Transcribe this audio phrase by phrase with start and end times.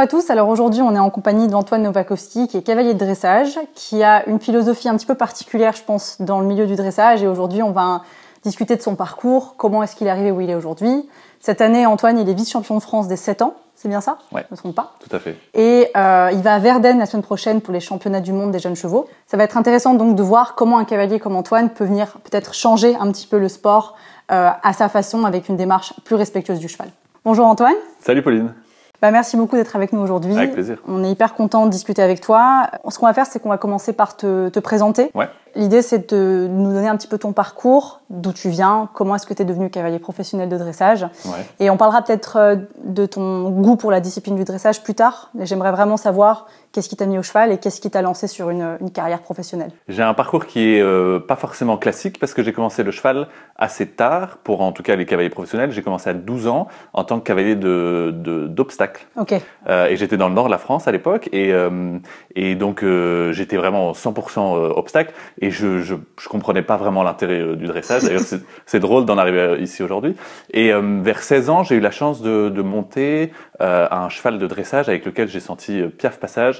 [0.00, 0.30] Bonjour à tous.
[0.30, 4.26] Alors aujourd'hui, on est en compagnie d'Antoine Novakowski, qui est cavalier de dressage, qui a
[4.30, 7.22] une philosophie un petit peu particulière, je pense, dans le milieu du dressage.
[7.22, 8.00] Et aujourd'hui, on va
[8.42, 11.06] discuter de son parcours, comment est-ce qu'il est arrivé où il est aujourd'hui.
[11.38, 13.56] Cette année, Antoine, il est vice-champion de France des 7 ans.
[13.76, 14.16] C'est bien ça?
[14.32, 14.42] Ouais.
[14.48, 14.94] Je me trompe pas?
[15.06, 15.36] Tout à fait.
[15.52, 18.58] Et euh, il va à Verden la semaine prochaine pour les championnats du monde des
[18.58, 19.06] jeunes chevaux.
[19.26, 22.54] Ça va être intéressant donc de voir comment un cavalier comme Antoine peut venir peut-être
[22.54, 23.96] changer un petit peu le sport
[24.32, 26.88] euh, à sa façon avec une démarche plus respectueuse du cheval.
[27.22, 27.76] Bonjour Antoine.
[28.00, 28.54] Salut Pauline.
[29.02, 30.36] Bah, merci beaucoup d'être avec nous aujourd'hui.
[30.36, 30.78] Avec plaisir.
[30.86, 32.68] On est hyper content de discuter avec toi.
[32.88, 35.10] Ce qu'on va faire, c'est qu'on va commencer par te, te présenter.
[35.14, 35.28] Ouais.
[35.56, 39.26] L'idée, c'est de nous donner un petit peu ton parcours, d'où tu viens, comment est-ce
[39.26, 41.02] que tu es devenu cavalier professionnel de dressage.
[41.24, 41.46] Ouais.
[41.58, 45.30] Et on parlera peut-être euh, de ton goût pour la discipline du dressage plus tard.
[45.34, 48.26] Mais j'aimerais vraiment savoir qu'est-ce qui t'a mis au cheval et qu'est-ce qui t'a lancé
[48.26, 49.70] sur une, une carrière professionnelle?
[49.88, 53.28] J'ai un parcours qui est euh, pas forcément classique parce que j'ai commencé le cheval
[53.56, 55.70] assez tard, pour en tout cas les cavaliers professionnels.
[55.70, 59.06] J'ai commencé à 12 ans en tant que cavalier de, de, d'obstacles.
[59.16, 59.34] Ok.
[59.68, 61.98] Euh, et j'étais dans le nord de la France à l'époque et, euh,
[62.34, 67.02] et donc euh, j'étais vraiment 100% euh, obstacle et je, je, je comprenais pas vraiment
[67.02, 68.04] l'intérêt du dressage.
[68.04, 68.22] D'ailleurs,
[68.66, 70.16] c'est, drôle d'en arriver ici aujourd'hui.
[70.52, 74.88] Et vers 16 ans, j'ai eu la chance de, de monter un cheval de dressage
[74.88, 76.59] avec lequel j'ai senti Piaf Passage.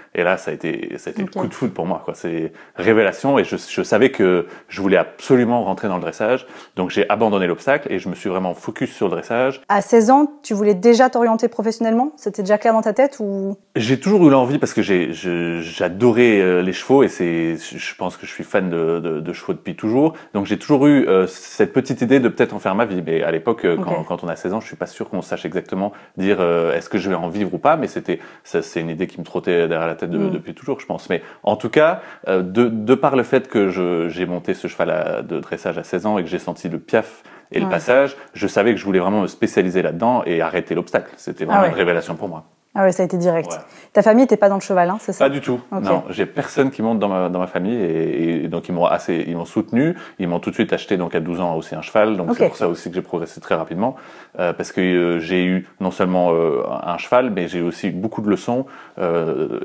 [0.13, 2.03] Et là, ça a été, ça a été le coup de foudre pour moi.
[2.13, 6.45] C'est révélation et je, je savais que je voulais absolument rentrer dans le dressage.
[6.75, 9.61] Donc j'ai abandonné l'obstacle et je me suis vraiment focus sur le dressage.
[9.69, 12.11] À 16 ans, tu voulais déjà t'orienter professionnellement?
[12.17, 13.57] C'était déjà clair dans ta tête ou?
[13.75, 18.25] J'ai toujours eu l'envie parce que j'adorais euh, les chevaux et c'est, je pense que
[18.25, 20.13] je suis fan de, de, de chevaux depuis toujours.
[20.33, 23.01] Donc j'ai toujours eu euh, cette petite idée de peut-être en faire ma vie.
[23.05, 25.45] Mais à l'époque, euh, quand, on a 16 ans, je suis pas sûr qu'on sache
[25.45, 27.75] exactement dire euh, est-ce que je vais en vivre ou pas.
[27.75, 30.31] Mais c'était, c'est une idée qui me trottait derrière la tête de- Mm.
[30.31, 31.09] depuis toujours, je pense.
[31.09, 33.69] Mais en tout cas, euh, de, de par le fait que
[34.09, 36.79] j'ai monté ce cheval à- de dressage à 16 ans et que j'ai senti le
[36.79, 40.73] piaf et le passage, je savais que je voulais vraiment me spécialiser là-dedans et arrêter
[40.75, 41.11] l'obstacle.
[41.17, 41.69] C'était vraiment Ah ouais.
[41.71, 42.45] une révélation pour moi.
[42.73, 43.51] Ah ouais, ça a été direct.
[43.51, 43.57] Ouais.
[43.91, 45.25] Ta famille n'était pas dans le cheval, hein, c'est ça?
[45.25, 45.59] Pas du tout.
[45.73, 48.85] Non, j'ai personne qui monte dans ma, dans ma famille et, et donc ils m'ont
[48.85, 49.97] assez, ils m'ont soutenu.
[50.19, 52.15] Ils m'ont tout de suite acheté donc à 12 ans aussi un cheval.
[52.15, 53.97] Donc c'est pour ça aussi que j'ai progressé très rapidement
[54.39, 57.89] euh, parce que euh, j'ai eu non seulement euh, un cheval, mais j'ai eu aussi
[57.89, 58.65] beaucoup de leçons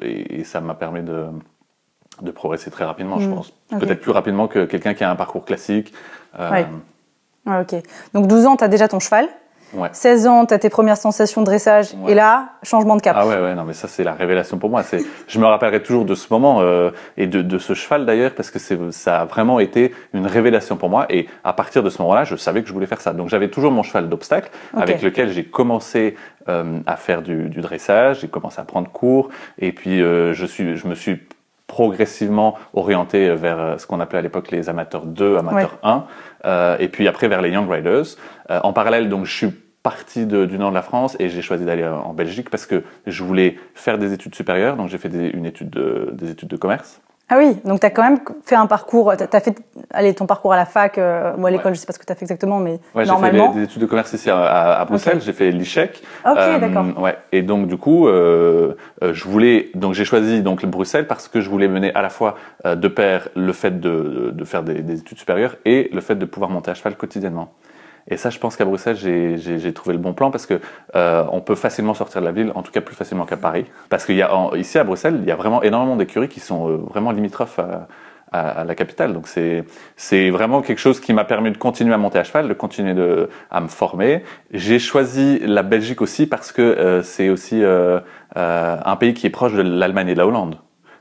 [0.03, 1.27] et, et ça m'a permis de
[2.23, 3.35] de progresser très rapidement, je Mm.
[3.35, 3.53] pense.
[3.79, 5.93] Peut-être plus rapidement que quelqu'un qui a un parcours classique.
[6.41, 6.67] Euh, Ouais.
[7.47, 7.75] Ouais, ok.
[8.15, 9.29] Donc 12 ans, tu as déjà ton cheval?
[9.75, 9.89] Ouais.
[9.93, 11.95] 16 ans, tu as tes premières sensations de dressage.
[12.03, 12.13] Ouais.
[12.13, 13.17] Et là, changement de cap.
[13.19, 14.83] Ah ouais, ouais, non, mais ça c'est la révélation pour moi.
[14.83, 18.33] C'est, je me rappellerai toujours de ce moment euh, et de, de ce cheval d'ailleurs
[18.33, 21.07] parce que c'est, ça a vraiment été une révélation pour moi.
[21.11, 23.13] Et à partir de ce moment-là, je savais que je voulais faire ça.
[23.13, 26.17] Donc j'avais toujours mon cheval d'obstacle avec lequel j'ai commencé
[26.49, 28.21] euh, à faire du, du dressage.
[28.21, 29.29] J'ai commencé à prendre cours
[29.59, 31.21] et puis euh, je suis, je me suis
[31.67, 36.05] progressivement orienté vers ce qu'on appelait à l'époque les amateurs 2, amateurs 1,
[36.47, 38.17] euh, et puis après vers les Young Riders.
[38.51, 39.51] Euh, en parallèle, donc je suis
[39.83, 42.83] parti du nord de la France et j'ai choisi d'aller euh, en Belgique parce que
[43.07, 46.57] je voulais faire des études supérieures, donc j'ai fait une étude de, des études de
[46.57, 47.01] commerce.
[47.29, 49.13] Ah oui, donc tu as quand même fait un parcours.
[49.17, 49.57] Tu as fait
[49.91, 52.05] allez, ton parcours à la fac euh, ou à l'école, je sais pas ce que
[52.05, 53.49] tu as fait exactement, mais Ouais, j'ai fait normalement.
[53.53, 54.39] des, des études de commerce ici à,
[54.81, 56.03] à- Bruxelles, j'ai fait l'ICHEC.
[56.25, 56.87] Ok, Euh, d'accord.
[57.03, 57.17] Ouais.
[57.33, 61.27] Et donc du coup, euh, euh, je voulais, donc j'ai choisi donc le Bruxelles parce
[61.27, 64.63] que je voulais mener à la fois euh, de pair le fait de, de faire
[64.63, 67.53] des, des études supérieures et le fait de pouvoir monter à cheval quotidiennement.
[68.09, 70.61] Et ça, je pense qu'à Bruxelles, j'ai- trouvé le bon plan parce que
[70.95, 73.67] euh, on peut facilement sortir de la ville, en tout cas plus facilement qu'à Paris.
[73.89, 76.41] Parce qu'il y a en- ici à Bruxelles, il y a vraiment énormément d'écuries qui
[76.41, 77.89] sont euh, vraiment limitrophes à,
[78.33, 79.13] à, à la capitale.
[79.13, 79.65] Donc c'est
[79.97, 82.95] c'est vraiment quelque chose qui m'a permis de continuer à monter à cheval, de continuer
[82.95, 84.23] de, à me former.
[84.53, 87.99] J'ai choisi la Belgique aussi parce que euh, c'est aussi euh,
[88.37, 90.59] euh, un pays qui est proche de l'Allemagne et de la Hollande.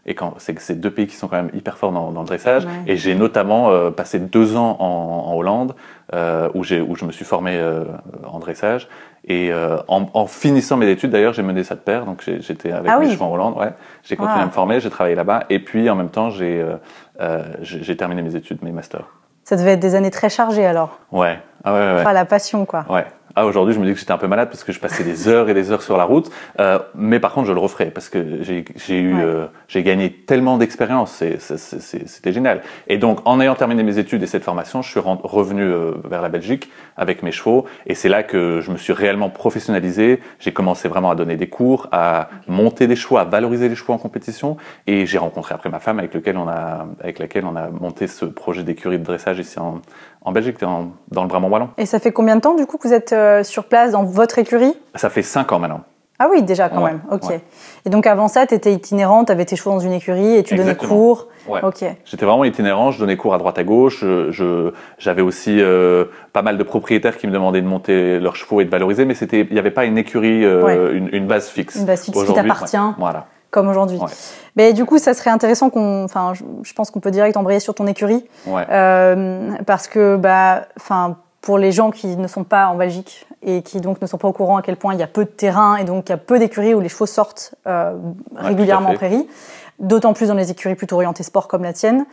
[0.07, 2.21] Et quand c'est que c'est deux pays qui sont quand même hyper forts dans, dans
[2.21, 2.65] le dressage.
[2.65, 2.71] Ouais.
[2.93, 5.73] Et j'ai notamment euh, passé deux ans en, en Hollande
[6.13, 7.83] euh, où j'ai où je me suis formé euh,
[8.25, 8.87] en dressage.
[9.27, 12.05] Et euh, en, en finissant mes études, d'ailleurs, j'ai mené ça de pair.
[12.05, 13.11] Donc j'étais avec Ah mes oui.
[13.13, 13.57] chevaux en Hollande.
[13.57, 13.73] Ouais,
[14.03, 14.43] j'ai continué Ah.
[14.43, 15.45] à me former, j'ai travaillé là-bas.
[15.49, 16.75] Et puis en même temps, j'ai euh,
[17.21, 19.05] euh, j'ai j'ai terminé mes études, mes masters.
[19.43, 20.99] Ça devait être des années très chargées alors.
[21.11, 21.39] Ouais.
[21.63, 21.93] Ah ouais, ouais.
[21.95, 22.01] ouais.
[22.01, 22.85] Enfin, la passion, quoi.
[22.89, 23.05] Ouais.
[23.37, 25.27] Ah, aujourd'hui, je me dis que j'étais un peu malade parce que je passais des
[25.27, 26.31] heures et des heures sur la route.
[26.61, 28.63] Euh, mais par contre, je le referai parce que j'ai
[28.99, 29.21] eu, Ouais.
[29.21, 31.21] euh, j'ai gagné tellement d'expérience.
[31.39, 32.61] C'était génial.
[32.87, 36.21] Et donc, en ayant terminé mes études et cette formation, je suis revenu euh, vers
[36.21, 37.65] la Belgique avec mes chevaux.
[37.87, 40.21] Et c'est là que je me suis réellement professionnalisé.
[40.39, 43.91] J'ai commencé vraiment à donner des cours, à monter des chevaux, à valoriser les chevaux
[43.91, 44.55] en compétition.
[44.87, 48.07] Et j'ai rencontré après ma femme avec, lequel on a, avec laquelle on a monté
[48.07, 49.81] ce projet d'écurie de dressage ici en,
[50.25, 51.69] en Belgique, dans, dans le Brabant Wallon.
[51.77, 54.03] Et ça fait combien de temps, du coup, que vous êtes euh, sur place dans
[54.03, 54.73] votre écurie?
[54.95, 55.81] Ça fait cinq ans maintenant.
[56.17, 57.01] Ah oui, déjà quand Ouais, même.
[57.11, 57.23] Ok.
[57.25, 57.41] ouais.
[57.85, 60.43] Et donc avant ça, tu étais itinérante, tu avais tes chevaux dans une écurie et
[60.43, 61.27] tu donnais cours?
[61.45, 61.59] Ouais.
[61.61, 61.83] Ok.
[62.05, 63.99] J'étais vraiment itinérant, je donnais cours à droite à gauche.
[63.99, 68.37] Je- je- J'avais aussi euh, pas mal de propriétaires qui me demandaient de monter leurs
[68.37, 71.27] chevaux et de valoriser, mais c'était, il n'y avait pas une écurie, euh, une, une
[71.27, 71.75] base fixe.
[71.75, 72.77] Une base fixe qui t'appartient.
[72.97, 73.25] Voilà.
[73.51, 73.97] Comme aujourd'hui.
[73.97, 74.07] Ouais.
[74.55, 77.59] Mais du coup, ça serait intéressant qu'on, enfin, je, je pense qu'on peut direct embrayer
[77.59, 78.65] sur ton écurie, Ouais.
[78.69, 83.61] euh, parce que, bah, enfin, pour les gens qui ne sont pas en Belgique et
[83.61, 85.29] qui donc ne sont pas au courant à quel point il y a peu de
[85.29, 87.93] terrain et donc il y a peu d'écuries où les chevaux sortent euh,
[88.35, 89.27] régulièrement en prairie,
[89.79, 92.05] d'autant plus dans les écuries plutôt orientées sport comme la tienne.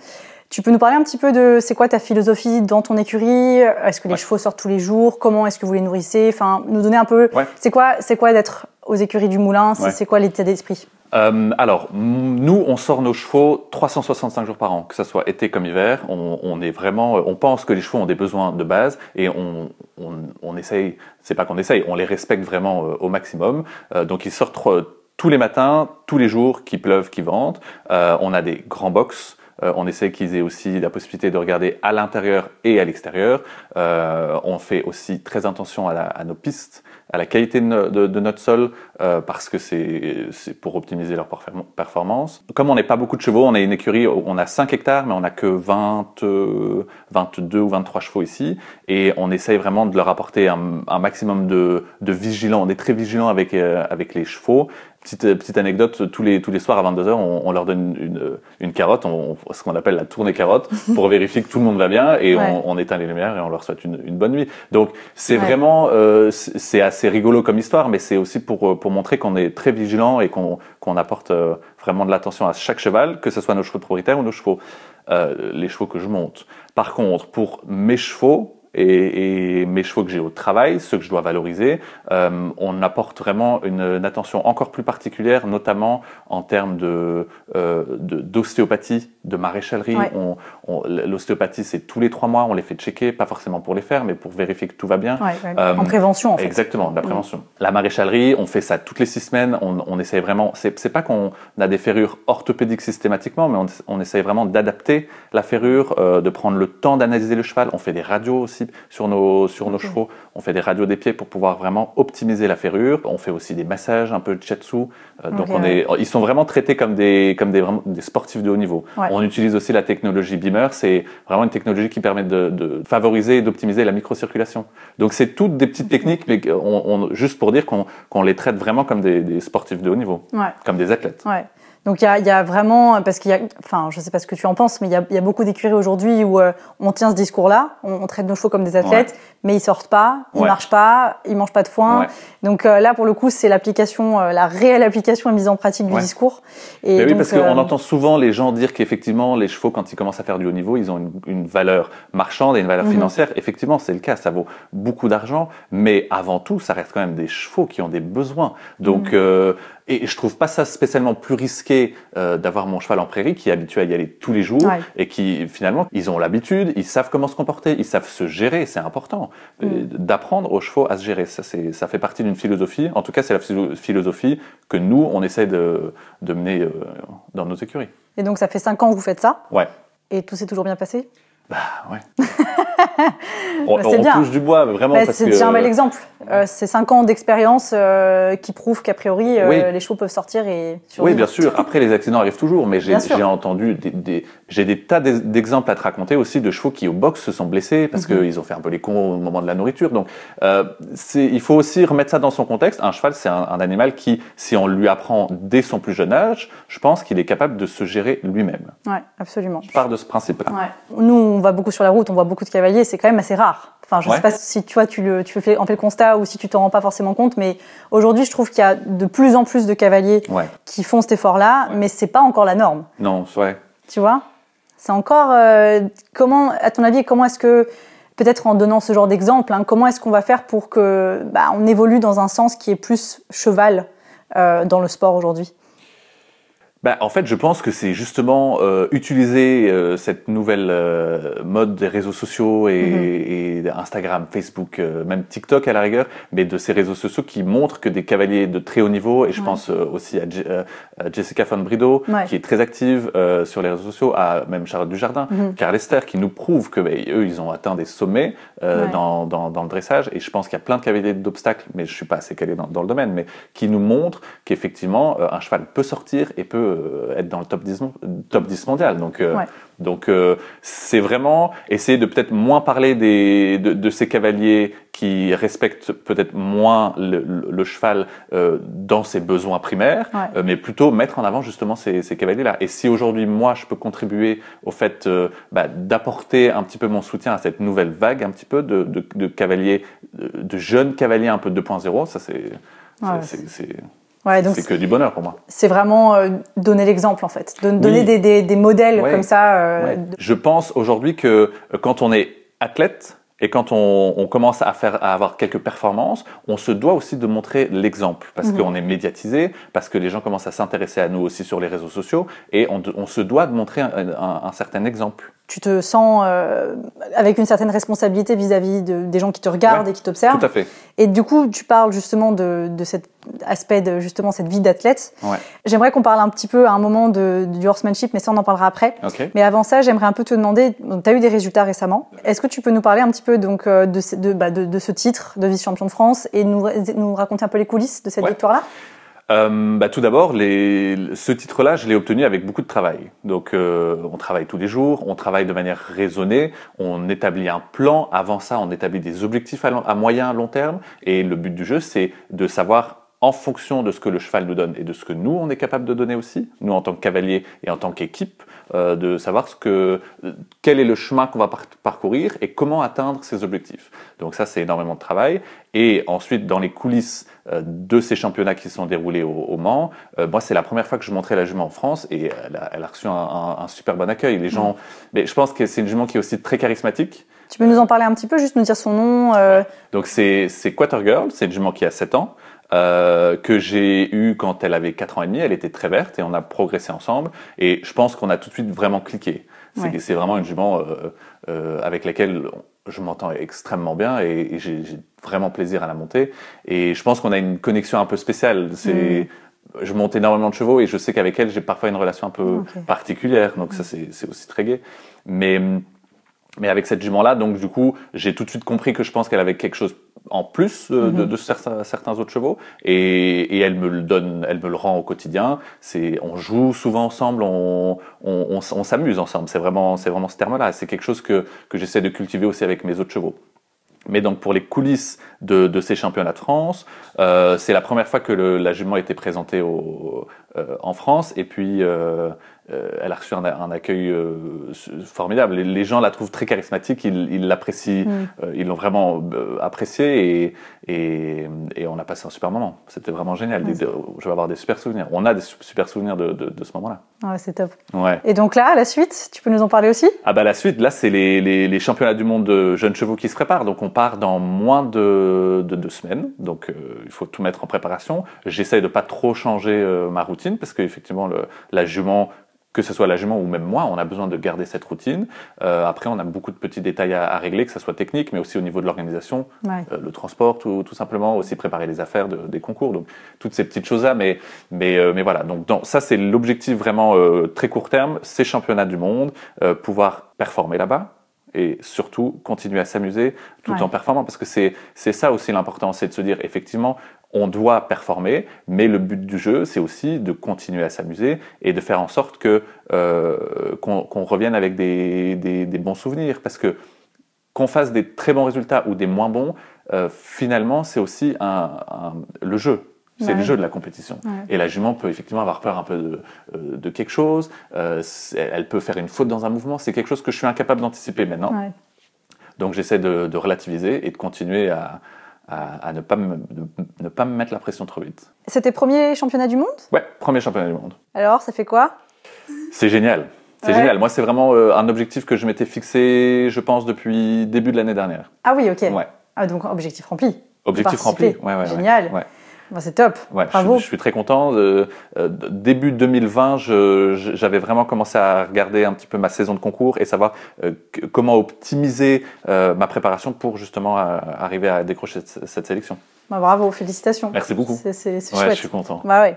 [0.50, 3.60] Tu peux nous parler un petit peu de c'est quoi ta philosophie dans ton écurie?
[3.60, 4.20] Est-ce que les Ouais.
[4.20, 5.18] chevaux sortent tous les jours?
[5.18, 6.30] Comment est-ce que vous les nourrissez?
[6.30, 7.30] Enfin, nous donner un peu.
[7.32, 7.46] Ouais.
[7.58, 9.72] C'est quoi, c'est quoi d'être aux écuries du Moulin?
[9.80, 9.90] Ouais.
[9.90, 10.86] c'est quoi l'état d'esprit?
[11.14, 15.50] Euh, alors, nous, on sort nos chevaux 365 jours par an, que ce soit été
[15.50, 16.04] comme hiver.
[16.08, 19.70] On, est vraiment, on pense que les chevaux ont des besoins de base et on,
[19.98, 20.96] on, on essaye.
[21.20, 23.64] C'est pas qu'on essaye, on les respecte vraiment euh, au maximum.
[23.94, 24.82] Euh, donc, ils sortent euh,
[25.16, 27.60] tous les matins, tous les jours, qu'il pleuve, qu'il vente.
[27.90, 29.36] Euh, on a des grands box.
[29.62, 33.42] Euh, on essaie qu'ils aient aussi la possibilité de regarder à l'intérieur et à l'extérieur.
[33.76, 38.06] Euh, on fait aussi très attention à, nos pistes, à la qualité de, no- de-
[38.06, 38.70] de notre sol,
[39.00, 40.28] euh, parce que c'est
[40.60, 42.44] pour optimiser leur perform- performance.
[42.54, 45.06] Comme on n'est pas beaucoup de chevaux, on est une écurie, on a 5 hectares,
[45.06, 48.56] mais on n'a que 20, euh, 22 ou 23 chevaux ici,
[48.88, 52.62] et on essaye vraiment de leur apporter un, maximum de, de vigilance.
[52.64, 54.68] On est très vigilant avec, avec les chevaux.
[55.02, 58.38] Petite, petite anecdote, tous les, tous les soirs à 22h, on, on leur donne une,
[58.60, 61.76] une carotte, on, ce qu'on appelle la tournée carotte, pour vérifier que tout le monde
[61.76, 62.62] va bien, et Ouais.
[62.64, 64.48] on, éteint les lumières et on leur souhaite une, une bonne nuit.
[64.70, 65.44] Donc c'est Ouais.
[65.44, 69.34] vraiment, euh, c'est assez rigolo comme histoire, mais c'est aussi pour, euh, pour montrer qu'on
[69.34, 70.58] est très vigilant et qu'on
[70.96, 74.20] apporte euh, vraiment de l'attention à chaque cheval, que ce soit nos chevaux de propriétaire
[74.20, 74.60] ou nos chevaux,
[75.10, 76.46] euh, les chevaux que je monte.
[76.76, 81.04] Par contre, pour mes chevaux, et, et mes chevaux que j'ai au travail, ceux que
[81.04, 81.80] je dois valoriser,
[82.10, 87.84] euh, on apporte vraiment une, une attention encore plus particulière, notamment en termes de euh,
[87.98, 89.96] d'ostéopathie, de, maréchalerie.
[89.96, 90.10] Ouais.
[90.14, 90.36] On,
[90.68, 93.82] on- L'ostéopathie, c'est tous les trois mois, on les fait checker, pas forcément pour les
[93.82, 95.16] faire, mais pour vérifier que tout va bien.
[95.20, 95.54] Ouais, ouais.
[95.58, 96.44] Euh, En prévention, en fait.
[96.44, 97.42] Exactement, de la prévention.
[97.60, 99.58] La maréchalerie, on fait ça toutes les six semaines.
[99.60, 100.52] On, on essaye vraiment.
[100.54, 105.42] C'est pas qu'on a des ferrures orthopédiques systématiquement, mais on, on essaye vraiment d'adapter la
[105.42, 107.68] ferrure, de prendre le temps d'analyser le cheval.
[107.72, 110.08] On fait des radios aussi sur nos sur nos chevaux.
[110.34, 113.00] On fait des radios des pieds pour pouvoir vraiment optimiser la ferrure.
[113.04, 114.76] On fait aussi des massages, un peu de shiatsu.
[115.24, 118.42] Euh, donc on est, ils sont vraiment traités comme des comme des vraiment des sportifs
[118.42, 118.84] de haut niveau.
[118.96, 119.08] Ouais.
[119.10, 120.68] On utilise aussi la technologie Beamer.
[120.72, 124.64] C'est vraiment une technologie qui permet de, de favoriser et d'optimiser la microcirculation.
[124.98, 128.56] Donc c'est toutes des petites techniques, mais on, on- juste pour dire qu'on les traite
[128.56, 130.46] vraiment comme des, des sportifs de haut niveau, Ouais.
[130.64, 131.24] comme des athlètes.
[131.84, 134.10] Donc il y a, il y a vraiment, parce qu'il y a, enfin je sais
[134.10, 135.74] pas ce que tu en penses, mais il y a, il y a beaucoup d'écuries
[135.74, 139.16] aujourd'hui où euh, on tient ce discours-là, on, on traite nos chevaux comme des athlètes,
[139.44, 140.46] mais ils sortent pas, ils Ouais.
[140.48, 142.00] marchent pas, ils mangent pas de foin.
[142.00, 142.06] Ouais.
[142.42, 145.56] Donc euh, là pour le coup c'est l'application, euh, la réelle application et mise en
[145.56, 146.00] pratique du Ouais.
[146.00, 146.42] discours.
[146.82, 149.70] Et Mais oui, donc, parce euh, qu'on entend souvent les gens dire qu'effectivement, les chevaux,
[149.70, 152.60] quand ils commencent à faire du haut niveau, ils ont une, une valeur marchande et
[152.60, 152.92] une valeur Mhm.
[152.92, 153.28] financière.
[153.36, 157.14] Effectivement, c'est le cas, ça vaut beaucoup d'argent, mais avant tout, ça reste quand même
[157.14, 158.54] des chevaux qui ont des besoins.
[158.80, 159.10] Donc, Mhm.
[159.14, 159.52] euh,
[159.88, 163.48] et je trouve pas ça spécialement plus risqué euh, d'avoir mon cheval en prairie qui
[163.50, 164.80] est habitué à y aller tous les jours Ouais.
[164.96, 168.64] et qui finalement, ils ont l'habitude, ils savent comment se comporter, ils savent se gérer,
[168.66, 169.30] c'est important
[169.62, 171.26] Euh, d'apprendre aux chevaux à se gérer.
[171.26, 172.90] Ça, c'est, ça fait partie d'une philosophie.
[172.94, 176.70] En tout cas, c'est la philo- philosophie que nous, on essaie de, de mener euh,
[177.34, 177.88] dans nos écuries.
[178.16, 179.68] Et donc ça fait cinq ans que vous faites ça, Ouais.
[180.10, 181.08] et tout s'est toujours bien passé?
[181.50, 181.56] Bah
[181.90, 181.98] ouais.
[183.66, 184.12] on Bah, on bien.
[184.14, 185.42] touche du bois, mais vraiment Bah, parce que.
[185.42, 185.96] un bel exemple.
[186.30, 189.60] Euh, c'est cinq ans d'expérience euh, qui prouvent qu'a priori euh, Oui.
[189.72, 191.16] les chevaux peuvent sortir et Oui, survivre.
[191.16, 191.52] bien sûr.
[191.58, 195.70] Après, les accidents arrivent toujours, mais j'ai entendu des, des- j'ai des tas d'ex- d'exemples
[195.70, 198.18] à te raconter aussi de chevaux qui au box se sont blessés parce Mhm.
[198.20, 199.90] qu'ils ont fait un peu les cons au moment de la nourriture.
[199.90, 200.06] Donc,
[200.44, 200.64] euh,
[201.14, 202.80] il faut aussi remettre ça dans son contexte.
[202.82, 206.12] Un cheval, c'est un, un animal qui, si on lui apprend dès son plus jeune
[206.12, 208.70] âge, je pense qu'il est capable de se gérer lui-même.
[208.86, 209.60] Ouais, absolument.
[209.62, 210.52] Je pars de ce principe-là.
[210.52, 210.98] Ouais.
[211.02, 213.18] Nous, on va beaucoup sur la route, on voit beaucoup de cavaliers, c'est quand même
[213.18, 213.76] assez rare.
[213.84, 214.16] Enfin, je Ouais.
[214.16, 216.38] sais pas si tu vois, tu, le, tu fais, en fais le constat ou si
[216.38, 217.58] tu t'en rends pas forcément compte, mais
[217.90, 220.48] aujourd'hui, je trouve qu'il y a de plus en plus de cavaliers Ouais.
[220.64, 221.76] qui font cet effort-là, Ouais.
[221.76, 222.84] mais c'est pas encore la norme.
[222.98, 223.60] Non, c'est vrai.
[223.88, 224.22] Tu vois?
[224.78, 225.80] C'est encore euh,
[226.14, 227.68] comment, à ton avis, comment est-ce que
[228.16, 231.52] peut-être en donnant ce genre d'exemple, hein, comment est-ce qu'on va faire pour que bah,
[231.54, 233.86] on évolue dans un sens qui est plus cheval
[234.36, 235.52] euh, dans le sport aujourd'hui?
[236.82, 241.76] Bah, en fait, je pense que c'est justement euh, utiliser euh, cette nouvelle euh, mode
[241.76, 243.66] des réseaux sociaux et, Mhm.
[243.66, 247.44] et Instagram, Facebook, euh, même TikTok à la rigueur, mais de ces réseaux sociaux qui
[247.44, 249.44] montrent que des cavaliers de très haut niveau, et je Ouais.
[249.46, 250.64] pense euh, aussi à, euh,
[250.98, 252.24] à Jessica Von Brido, Ouais.
[252.26, 255.54] qui est très active euh, sur les réseaux sociaux, à même Charlotte Dujardin, Mhm.
[255.54, 258.34] Karl Esther, qui nous prouve que bah, eux, ils ont atteint des sommets
[258.64, 258.90] euh, Ouais.
[258.92, 261.66] dans, dans, dans le dressage, et je pense qu'il y a plein de cavaliers d'obstacles,
[261.74, 265.16] mais je suis pas assez calé dans, dans le domaine, mais qui nous montrent qu'effectivement,
[265.20, 267.92] un cheval peut sortir et peut euh, être dans le top 10, mon-
[268.28, 268.96] top 10 mondial.
[268.96, 269.44] Donc, euh, Ouais.
[269.78, 275.34] donc euh, c'est vraiment essayer de peut-être moins parler des, de, de ces cavaliers qui
[275.34, 280.42] respectent peut-être moins le, le- le cheval euh, dans ses besoins primaires, Ouais.
[280.42, 282.56] mais plutôt mettre en avant justement ces, ces cavaliers-là.
[282.60, 285.08] Et si aujourd'hui, moi, je peux contribuer au fait
[285.50, 288.84] bah, d'apporter un petit peu mon soutien à cette nouvelle vague, un petit peu de,
[288.84, 292.18] de, de cavaliers, de, jeunes cavaliers un peu 2.0, ça
[293.02, 293.76] Ouais, c'est
[294.24, 295.36] Ouais, donc c'est que du bonheur pour moi.
[295.48, 298.04] c'est vraiment euh, donner l'exemple en fait, Don- donner Oui.
[298.04, 299.10] des, des, des modèles Ouais.
[299.10, 299.56] comme ça.
[299.56, 299.96] euh, Ouais.
[299.96, 302.28] de- Je pense aujourd'hui que euh, quand on est
[302.60, 306.92] athlète et quand on, on commence à faire à avoir quelques performances, on se doit
[306.92, 308.58] aussi de montrer l'exemple parce Mhm.
[308.58, 311.66] qu'on est médiatisé, parce que les gens commencent à s'intéresser à nous aussi sur les
[311.66, 315.32] réseaux sociaux et on, on se doit de montrer un, un- un certain exemple.
[315.52, 316.76] Tu te sens euh,
[317.14, 320.38] avec une certaine responsabilité vis-à-vis de, des gens qui te regardent Ouais, et qui t'observent.
[320.38, 320.66] Tout à fait.
[320.96, 323.04] Et du coup, tu parles justement de, de cet
[323.44, 325.12] aspect de justement cette vie d'athlète.
[325.22, 325.36] Ouais.
[325.66, 328.36] J'aimerais qu'on parle un petit peu à un moment de, du horsemanship, mais ça on
[328.38, 328.94] en parlera après.
[329.34, 332.08] Mais avant ça, j'aimerais un peu te demander, tu as eu des résultats récemment.
[332.24, 334.50] Est-ce que tu peux nous parler un petit peu donc euh, de, ce- de, bah,
[334.50, 336.66] de, de ce titre de vice-champion de France et nous,
[336.96, 338.30] nous raconter un peu les coulisses de cette Ouais.
[338.30, 338.62] victoire-là?
[339.32, 343.10] Euh, bah, tout d'abord, ce titre-là, je l'ai obtenu avec beaucoup de travail.
[343.24, 347.62] Donc, euh, on travaille tous les jours, on travaille de manière raisonnée, on établit un
[347.72, 348.08] plan.
[348.12, 350.80] Avant ça, on établit des objectifs à, à moyen, à long terme.
[351.02, 354.46] Et le but du jeu, c'est de savoir en fonction de ce que le cheval
[354.46, 356.82] nous donne et de ce que nous, on est capable de donner aussi, nous en
[356.82, 358.42] tant que cavalier et en tant qu'équipe,
[358.74, 360.00] euh, de savoir ce que,
[360.62, 363.90] quel est le chemin qu'on va par- parcourir et comment atteindre ces objectifs.
[364.18, 365.40] Donc ça, c'est énormément de travail.
[365.74, 369.56] Et ensuite, dans les coulisses euh, de ces championnats qui se sont déroulés au, au
[369.56, 372.30] Mans, euh, moi, c'est la première fois que je montrais la jument en France et
[372.46, 374.38] elle a, elle a reçu un, un- un super bon accueil.
[374.38, 374.76] Les gens,
[375.12, 377.26] mais je pense que c'est une jument qui est aussi très charismatique.
[377.50, 379.32] Tu peux nous en parler un petit peu, juste nous dire son nom
[379.92, 382.34] Donc c'est c'est Quater Girl, c'est une jument qui a 7 ans,
[382.72, 386.18] euh, que j'ai eue quand elle avait 4 ans et demi, elle était très verte
[386.18, 389.46] et on a progressé ensemble et je pense qu'on a tout de suite vraiment cliqué.
[389.74, 390.14] C'est Ouais.
[390.14, 391.14] vraiment une jument euh,
[391.48, 392.42] euh, avec laquelle
[392.88, 394.82] je m'entends extrêmement bien et, et j'ai
[395.22, 396.32] vraiment plaisir à la monter
[396.66, 398.70] et je pense qu'on a une connexion un peu spéciale.
[398.74, 399.28] C'est
[399.80, 402.30] Je monte énormément de chevaux et je sais qu'avec elle j'ai parfois une relation un
[402.30, 404.82] peu particulière, donc ça c'est c'est aussi très gai.
[405.24, 405.58] Mais
[406.60, 409.28] mais avec cette jument-là, donc du coup, j'ai tout de suite compris que je pense
[409.28, 409.94] qu'elle avait quelque chose
[410.30, 411.28] en plus euh, de, Mhm.
[411.28, 414.96] de certains, certains autres chevaux, et, et elle me le donne, elle me le rend
[414.98, 415.58] au quotidien.
[415.80, 419.48] C'est, on joue souvent ensemble, on, on, on, s- on s'amuse ensemble.
[419.48, 420.72] C'est vraiment, c'est vraiment ce terme-là.
[420.72, 423.34] C'est quelque chose que que j'essaie de cultiver aussi avec mes autres chevaux.
[424.08, 426.86] Mais donc pour les coulisses de, de ces championnats de France,
[427.20, 430.92] euh, c'est la première fois que le, la jument a été présentée au, euh, en
[430.92, 432.30] France et puis euh,
[432.70, 434.72] euh, elle a reçu un, un accueil euh,
[435.04, 435.54] formidable.
[435.54, 438.28] Les, les gens la trouvent très charismatique, ils l'apprécient, Mm.
[438.44, 440.54] euh, ils l'ont vraiment euh, appréciée et,
[440.86, 442.78] et, et on a passé un super moment.
[442.86, 443.64] C'était vraiment génial.
[443.64, 445.08] Des- je vais avoir des super souvenirs.
[445.12, 447.02] On a des su- super souvenirs de, de, de ce moment-là.
[447.22, 447.70] Ouais, c'est top.
[447.94, 448.20] Ouais.
[448.24, 450.10] Et donc là, la suite, tu peux nous en parler aussi?
[450.24, 453.16] Ah bah la suite, là c'est les, les, les championnats du monde de jeunes chevaux
[453.16, 453.64] qui se préparent.
[453.64, 456.30] Donc on part dans moins de, de deux semaines.
[456.38, 456.74] Donc euh,
[457.04, 458.24] il faut tout mettre en préparation.
[458.44, 461.28] J'essaye de pas trop changer euh, ma routine parce qu'effectivement
[461.70, 462.30] la jument,
[462.72, 465.26] que ce soit la jument ou même moi, on a besoin de garder cette routine.
[465.62, 468.32] Euh, après on a beaucoup de petits détails à, à régler, que ce soit technique,
[468.32, 469.84] mais aussi au niveau de l'organisation, Ouais.
[469.92, 473.06] euh, le transport tout, tout simplement, aussi préparer les affaires de- des concours, donc
[473.38, 474.14] toutes ces petites choses-là.
[474.14, 474.38] Mais,
[474.70, 478.44] mais, euh, mais voilà, donc dans, ça c'est l'objectif vraiment euh, très court terme, ces
[478.44, 481.12] championnats du monde, euh, pouvoir performer là-bas
[481.54, 483.82] et surtout continuer à s'amuser tout Ouais.
[483.82, 486.96] en performant, parce que c'est c'est ça aussi l'important, c'est de se dire effectivement
[487.32, 491.72] on doit performer, mais le but du jeu, c'est aussi de continuer à s'amuser et
[491.72, 492.62] de faire en sorte que
[492.92, 496.76] euh, qu'on revienne avec des, des, des bons souvenirs, parce que
[497.54, 499.54] qu'on fasse des très bons résultats ou des moins bons,
[499.92, 502.82] euh, finalement, c'est aussi un, un- le jeu.
[503.20, 503.34] C'est Ouais.
[503.34, 504.18] le jeu de la compétition.
[504.24, 504.30] Ouais.
[504.48, 506.22] Et la jument peut effectivement avoir peur un peu de,
[506.56, 507.50] euh, de quelque chose.
[507.74, 509.78] elle peut faire une faute dans un mouvement.
[509.78, 511.52] C'est quelque chose que je suis incapable d'anticiper maintenant.
[511.54, 511.70] Ouais.
[512.58, 515.00] Donc j'essaie de, de relativiser et de continuer à,
[515.52, 516.66] à, à ne, pas me, de-
[517.00, 518.30] ne pas me mettre la pression trop vite.
[518.46, 519.66] C'était premier championnat du monde?
[519.92, 520.94] Ouais, premier championnat du monde.
[521.14, 521.94] Alors, ça fait quoi?
[522.72, 523.28] C'est génial.
[523.62, 523.74] C'est Ouais.
[523.74, 523.98] génial.
[523.98, 527.76] Moi, c'est vraiment euh, un objectif que je m'étais fixé, je pense, depuis début de
[527.76, 528.32] l'année dernière.
[528.44, 528.82] Ah oui, ok.
[528.92, 529.06] Ouais.
[529.36, 530.36] Ah, donc objectif rempli.
[530.64, 531.36] Objectif rempli.
[531.42, 531.66] Ouais, ouais.
[531.66, 532.10] Génial.
[532.12, 532.24] Ouais.
[532.72, 533.18] Bah, c'est top.
[533.32, 533.74] Ouais, Bravo.
[533.74, 534.54] suis- je suis très content.
[534.54, 534.86] Euh,
[535.18, 539.52] euh, début 2020, je- je- j'avais vraiment commencé à regarder un petit peu ma saison
[539.54, 540.32] de concours et savoir
[540.64, 545.98] euh, que- comment optimiser ma préparation pour justement arriver à décrocher cette, cette sélection.
[546.30, 547.30] Bah, bravo, félicitations.
[547.30, 547.78] Merci beaucoup.
[547.78, 548.50] C'est Ouais, chouette.
[548.52, 549.02] je suis content.
[549.04, 549.36] Bah ouais.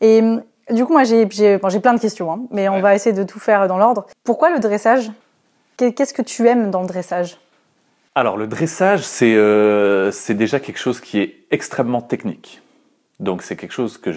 [0.00, 2.80] Et hum, du coup, moi, j'ai bon, plein de questions, hein, mais on Ouais.
[2.80, 4.06] va essayer de tout faire dans l'ordre.
[4.24, 5.10] Pourquoi le dressage?
[5.76, 7.36] Qu'est- Qu'est-ce que tu aimes dans le dressage?
[8.16, 12.62] Alors, le dressage, c'est euh, c'est déjà quelque chose qui est extrêmement technique.
[13.18, 14.12] Donc, c'est quelque chose que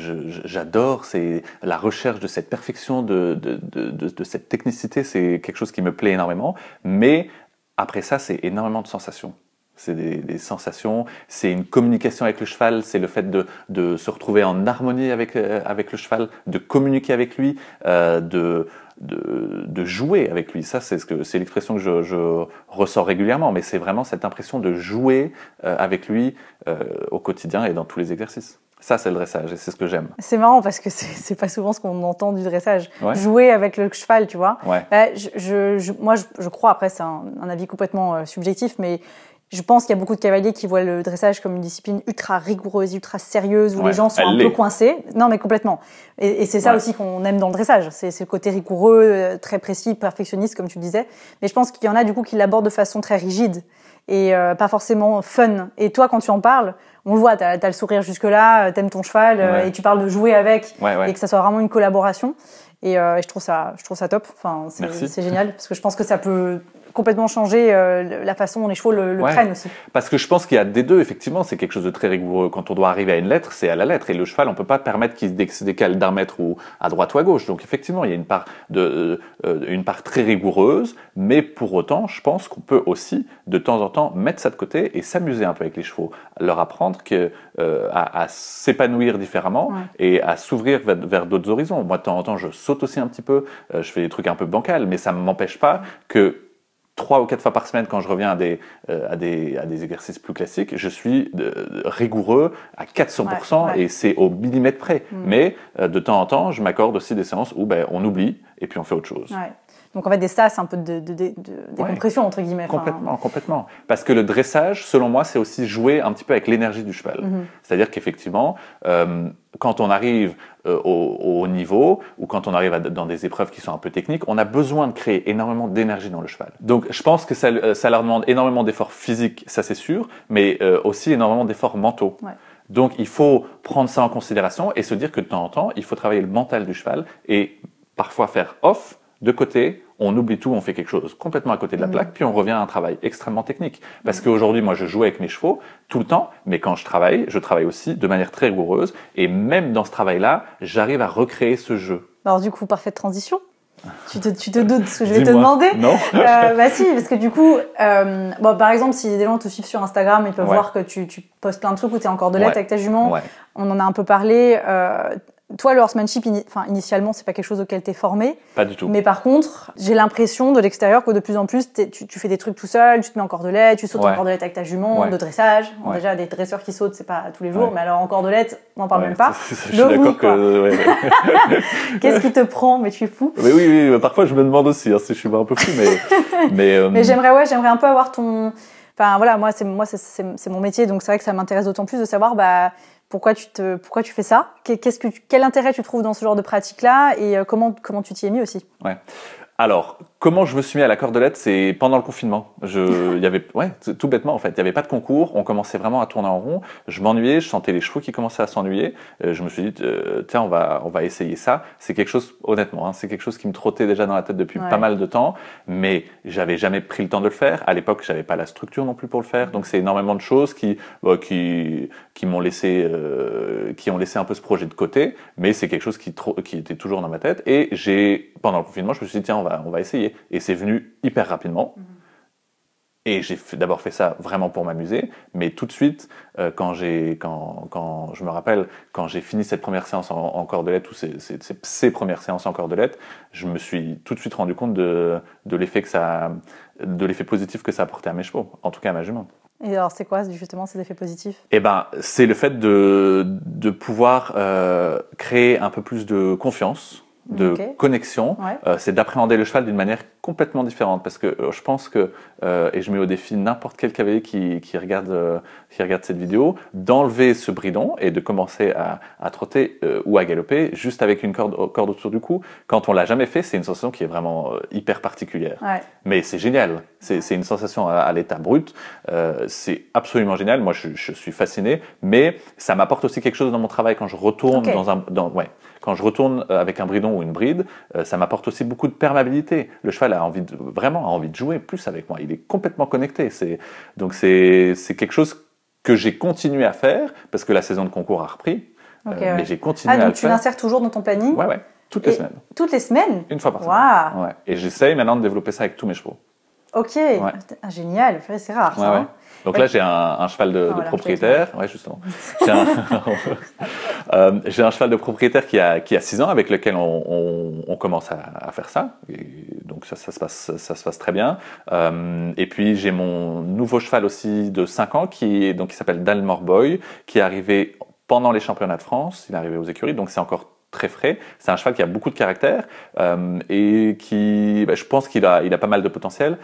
[0.46, 3.60] j'adore, c'est la recherche de cette perfection, de, de,
[3.92, 6.56] de, cette technicité, c'est quelque chose qui me plaît énormément.
[6.84, 7.30] Mais
[7.77, 9.34] après ça, c'est énormément de sensations.
[9.75, 13.98] C'est des, des sensations, c'est une communication avec le cheval, c'est le fait de, de
[13.98, 18.68] se retrouver en harmonie avec, euh, avec le cheval, de communiquer avec lui, euh, de,
[19.01, 20.63] de, de jouer avec lui.
[20.63, 24.25] Ça, c'est ce que c'est l'expression que je, je ressors régulièrement, mais c'est vraiment cette
[24.25, 26.36] impression de jouer euh, avec lui
[26.68, 26.80] euh,
[27.12, 28.60] au quotidien et dans tous les exercices.
[28.80, 30.10] Ça, c'est le dressage et c'est ce que j'aime.
[30.20, 32.92] C'est marrant parce que c'est pas souvent ce qu'on entend du dressage.
[33.01, 33.16] Ouais.
[33.16, 34.60] Jouer avec le cheval, tu vois.
[34.68, 34.86] Ouais.
[34.92, 39.01] Bah, je, moi, je, je crois, après, c'est un, un avis complètement euh, subjectif, mais
[39.50, 42.01] je pense qu'il y a beaucoup de cavaliers qui voient le dressage comme une discipline
[42.08, 44.98] ultra rigoureuse, ultra sérieuse, où Ouais, les gens sont un peu coincés.
[45.16, 45.80] Non, mais complètement.
[46.20, 46.75] Et, et c'est ça Ouais.
[46.77, 47.88] aussi qu'on aime dans le dressage.
[47.92, 51.08] C'est le côté rigoureux, euh, très précis, perfectionniste, comme tu le disais.
[51.42, 53.63] Mais je pense qu'il y en a, du coup, qui l'abordent de façon très rigide
[54.10, 55.70] et euh, pas forcément fun.
[55.77, 56.75] Et toi, quand tu en parles,
[57.06, 59.68] on le voit, t'as as le sourire jusque-là, euh, t'aimes ton cheval, Ouais.
[59.70, 60.75] et tu parles de jouer avec
[61.08, 62.36] et que ça soit vraiment une collaboration.
[62.84, 64.27] Et, euh, et je trouve ça, je trouve ça top.
[64.34, 66.60] Enfin, c'est génial parce que je pense que ça peut
[66.98, 69.32] complètement changer euh, la façon dont les chevaux le, le Ouais.
[69.32, 69.70] prennent aussi.
[69.94, 72.08] Parce que je pense qu'il y a des deux, effectivement, c'est quelque chose de très
[72.10, 72.50] rigoureux.
[72.50, 74.10] Quand on doit arriver à une lettre, c'est à la lettre.
[74.10, 77.13] Et le cheval, on peut pas permettre qu'il se décale d'un mètre ou à droite
[77.13, 77.46] ou à gauche.
[77.46, 81.74] Donc effectivement, il y a une part, de, euh, une part très rigoureuse, mais pour
[81.74, 85.01] autant, je pense qu'on peut aussi, de temps en temps, mettre ça de côté et
[85.01, 86.12] s'amuser un peu avec les chevaux.
[86.39, 89.75] Leur apprendre que, euh, à, à s'épanouir différemment Ouais.
[90.00, 91.84] et à s'ouvrir vers, vers d'autres horizons.
[91.84, 94.10] Moi, de temps en temps, je saute aussi un petit peu, euh, je fais des
[94.10, 96.38] trucs un peu bancals, mais ça ne m'empêche pas que
[96.98, 99.66] trois ou quatre fois par semaine, quand je reviens à des, euh, à des, à
[99.66, 103.82] des exercices plus classiques, je suis euh, rigoureux à 400% Ouais, ouais.
[103.82, 105.04] et c'est au millimètre près.
[105.12, 105.18] Mm.
[105.25, 108.42] Mais euh, de temps en temps, je m'accorde aussi des séances où ben, on oublie
[108.60, 109.32] et puis on fait autre chose.
[109.32, 109.51] Ouais.
[109.94, 112.65] Donc en fait, des stas, un peu de, de, de, de décompression entre guillemets.
[112.70, 113.65] Enfin, Complètement, complètement.
[113.88, 116.94] Parce que le dressage, selon moi, c'est aussi jouer un petit peu avec l'énergie du
[116.94, 117.22] cheval.
[117.22, 117.46] Mhm.
[117.63, 119.29] C'est-à-dire qu'effectivement, euh,
[119.60, 120.36] quand on arrive
[120.67, 123.90] euh, au, niveau ou quand on arrive à- dans des épreuves qui sont un peu
[123.90, 126.51] techniques, on a besoin de créer énormément d'énergie dans le cheval.
[126.59, 130.09] Donc, je pense que ça, euh, ça leur demande énormément d'efforts physiques, ça c'est sûr,
[130.29, 132.18] mais euh, aussi énormément d'efforts mentaux.
[132.22, 132.31] Ouais.
[132.70, 135.70] Donc, il faut prendre ça en considération et se dire que de temps en temps,
[135.77, 137.59] il faut travailler le mental du cheval et
[137.96, 141.75] parfois faire off, de côté, on oublie tout, on fait quelque chose complètement à côté
[141.75, 141.94] de la Mhm.
[141.94, 143.82] plaque, puis on revient à un travail extrêmement technique.
[144.06, 147.25] Parce qu'aujourd'hui, moi, je joue avec mes chevaux tout le temps, mais quand je travaille,
[147.27, 151.58] je travaille aussi de manière très rigoureuse, et même dans ce travail-là, j'arrive à recréer
[151.58, 152.08] ce jeu.
[152.25, 153.40] Alors du coup, parfaite transition.
[154.12, 156.70] Tu te, tu te doutes de ce que je vais te demander Non Euh, bah
[156.70, 159.82] si, parce que du coup, euh, bon, par exemple, si des gens te suivent sur
[159.84, 160.56] Instagram, ils peuvent Ouais.
[160.56, 162.56] voir que tu, tu postes plein de trucs où tu es en cordelette Ouais.
[162.58, 163.12] avec ta jument.
[163.12, 163.22] Ouais.
[163.56, 164.60] On en a un peu parlé.
[164.68, 165.16] Euh,
[165.57, 168.38] toi, le horsemanship, ini- enfin, initialement, c'est pas quelque chose auquel tu es formé.
[168.53, 168.90] Pas du tout.
[168.90, 172.20] Mais par contre, j'ai l'impression de l'extérieur que de plus en plus, t'es- tu, tu
[172.20, 174.53] fais des trucs tout seul, tu te mets en cordelette, tu sautes en cordelette avec
[174.55, 175.10] ta jument, Ouais.
[175.10, 175.72] de dressage.
[175.86, 175.96] Ouais.
[175.96, 178.81] Déjà, des dresseurs qui sautent, c'est pas tous les jours, mais alors en cordelette, on
[178.81, 179.31] n'en parle même pas.
[179.50, 180.70] Je suis d'accord que.
[182.01, 182.77] Qu'est-ce qui te prend?
[182.79, 183.33] Mais tu es fou.
[183.38, 185.72] mais oui, oui, parfois je me demande aussi hein, si je suis un peu fou,
[185.77, 186.50] mais.
[186.51, 188.51] mais, euh, Mais j'aimerais, ouais, j'aimerais un peu avoir ton.
[189.00, 191.86] Enfin voilà, moi c'est moi c'est mon métier, donc c'est vrai que ça m'intéresse d'autant
[191.86, 192.72] plus de savoir bah
[193.09, 196.24] pourquoi tu te pourquoi tu fais ça, Qu'est-ce que quel intérêt tu trouves dans ce
[196.24, 198.65] genre de pratique là et euh, comment comment tu t'y es mis aussi?
[199.57, 202.53] Alors, comment je me suis mis à la cordelette C'est pendant le confinement.
[202.64, 204.50] Je, il y avait, ouais, tout bêtement en fait.
[204.50, 205.36] Il n'y avait pas de concours.
[205.36, 206.62] On commençait vraiment à tourner en rond.
[206.88, 207.40] Je m'ennuyais.
[207.42, 208.94] Je sentais les chevaux qui commençaient à s'ennuyer.
[209.24, 211.64] Euh, je me suis dit, euh, tiens, on va, on va essayer ça.
[211.80, 214.38] C'est quelque chose, honnêtement, hein, c'est quelque chose qui me trottait déjà dans la tête
[214.38, 214.70] depuis Ouais.
[214.70, 215.36] pas mal de temps.
[215.68, 217.64] Mais j'avais jamais pris le temps de le faire.
[217.68, 219.51] À l'époque, j'avais pas la structure non plus pour le faire.
[219.51, 224.18] Donc, c'est énormément de choses qui, bah, qui, qui m'ont laissé, euh, qui ont laissé
[224.18, 225.16] un peu ce projet de côté.
[225.38, 227.44] Mais c'est quelque chose qui, qui était toujours dans ma tête.
[227.46, 230.06] Et j'ai, pendant le confinement, je me suis dit, tiens, on va, on va essayer.
[230.31, 231.75] Et c'est venu hyper rapidement.
[233.09, 237.11] Et j'ai d'abord fait ça vraiment pour m'amuser, mais tout de suite, euh, quand j'ai,
[237.11, 240.93] quand, quand je me rappelle, quand j'ai fini cette première séance en, en cordelette ou
[240.93, 243.00] ces, ces, ces- ces premières séances en cordelette,
[243.31, 246.33] je me suis tout de suite rendu compte de, de l'effet que ça,
[246.83, 249.29] de l'effet positif que ça apportait à mes chevaux, en tout cas à ma jument.
[249.63, 251.46] Et alors c'est quoi justement ces effets positifs?
[251.51, 257.05] Eh ben, c'est le fait de, de pouvoir euh, créer un peu plus de confiance
[257.29, 258.57] de connexion, Ouais.
[258.66, 261.03] euh, c'est d'appréhender le cheval d'une manière complètement différente.
[261.03, 262.11] Parce que euh, je pense que,
[262.44, 266.18] euh, et je mets au défi n'importe quel cavalier qui, qui, regarde, qui regarde cette
[266.18, 271.24] vidéo, d'enlever ce bridon et de commencer à, à trotter ou à galoper juste avec
[271.24, 272.42] une corde, corde autour du cou.
[272.68, 275.57] Quand on l'a jamais fait, c'est une sensation qui est vraiment hyper particulière.
[275.61, 275.81] Ouais.
[276.05, 276.81] Mais c'est génial.
[277.00, 278.74] C'est une sensation à, à l'état brut.
[279.10, 280.62] Euh, c'est absolument génial.
[280.62, 281.81] Moi, je, je suis fasciné.
[282.01, 285.29] Mais ça m'apporte aussi quelque chose dans mon travail quand je retourne dans un, dans,
[285.29, 285.50] ouais,
[285.81, 287.66] quand je retourne euh, avec un bridon ou une bride.
[287.96, 289.70] euh, ça m'apporte aussi beaucoup de perméabilité.
[289.83, 292.18] Le cheval a envie de, vraiment a envie de jouer plus avec moi.
[292.20, 293.29] Il est complètement connecté.
[293.29, 293.60] C'est
[293.96, 295.46] donc c'est quelque chose
[295.83, 298.66] que j'ai continué à faire parce que la saison de concours a repris.
[299.05, 299.33] Ok, Euh, ouais.
[299.36, 301.62] Mais j'ai continué Ah, à donc le tu l'insères toujours dans ton planning Ouais, ouais,
[301.90, 304.25] toutes les Et- semaines, toutes les semaines une fois par semaine.
[304.25, 304.36] Ouais.
[304.48, 306.18] Et j'essaye maintenant de développer ça avec tous mes chevaux.
[306.74, 306.98] Ok,
[307.62, 308.92] Ah, génial, c'est rare Ouais, ça.
[308.92, 308.98] ouais.
[308.98, 309.08] hein.
[309.46, 309.88] Donc là, j'ai un,
[310.20, 311.50] un cheval de, Ah, de propriétaire.
[311.58, 312.00] Ouais, justement.
[312.46, 312.66] J'ai un,
[314.14, 317.03] Euh, j'ai un cheval de propriétaire qui a, qui a 6 ans avec lequel on,
[317.06, 318.92] on- on commence à, à faire ça.
[319.10, 319.20] Et
[319.66, 321.38] donc ça, ça, se passe, ça se passe très bien.
[321.74, 326.03] Euh, et puis j'ai mon nouveau cheval aussi de 5 ans qui, donc, qui s'appelle
[326.06, 327.77] Dalmor Boy, qui est arrivé
[328.08, 329.25] pendant les championnats de France.
[329.30, 331.20] Il est arrivé aux écuries, donc c'est encore très frais.
[331.40, 332.68] C'est un cheval qui a beaucoup de caractère
[333.00, 336.38] euh, et qui, bah, je pense qu'il a, il a pas mal de potentiel.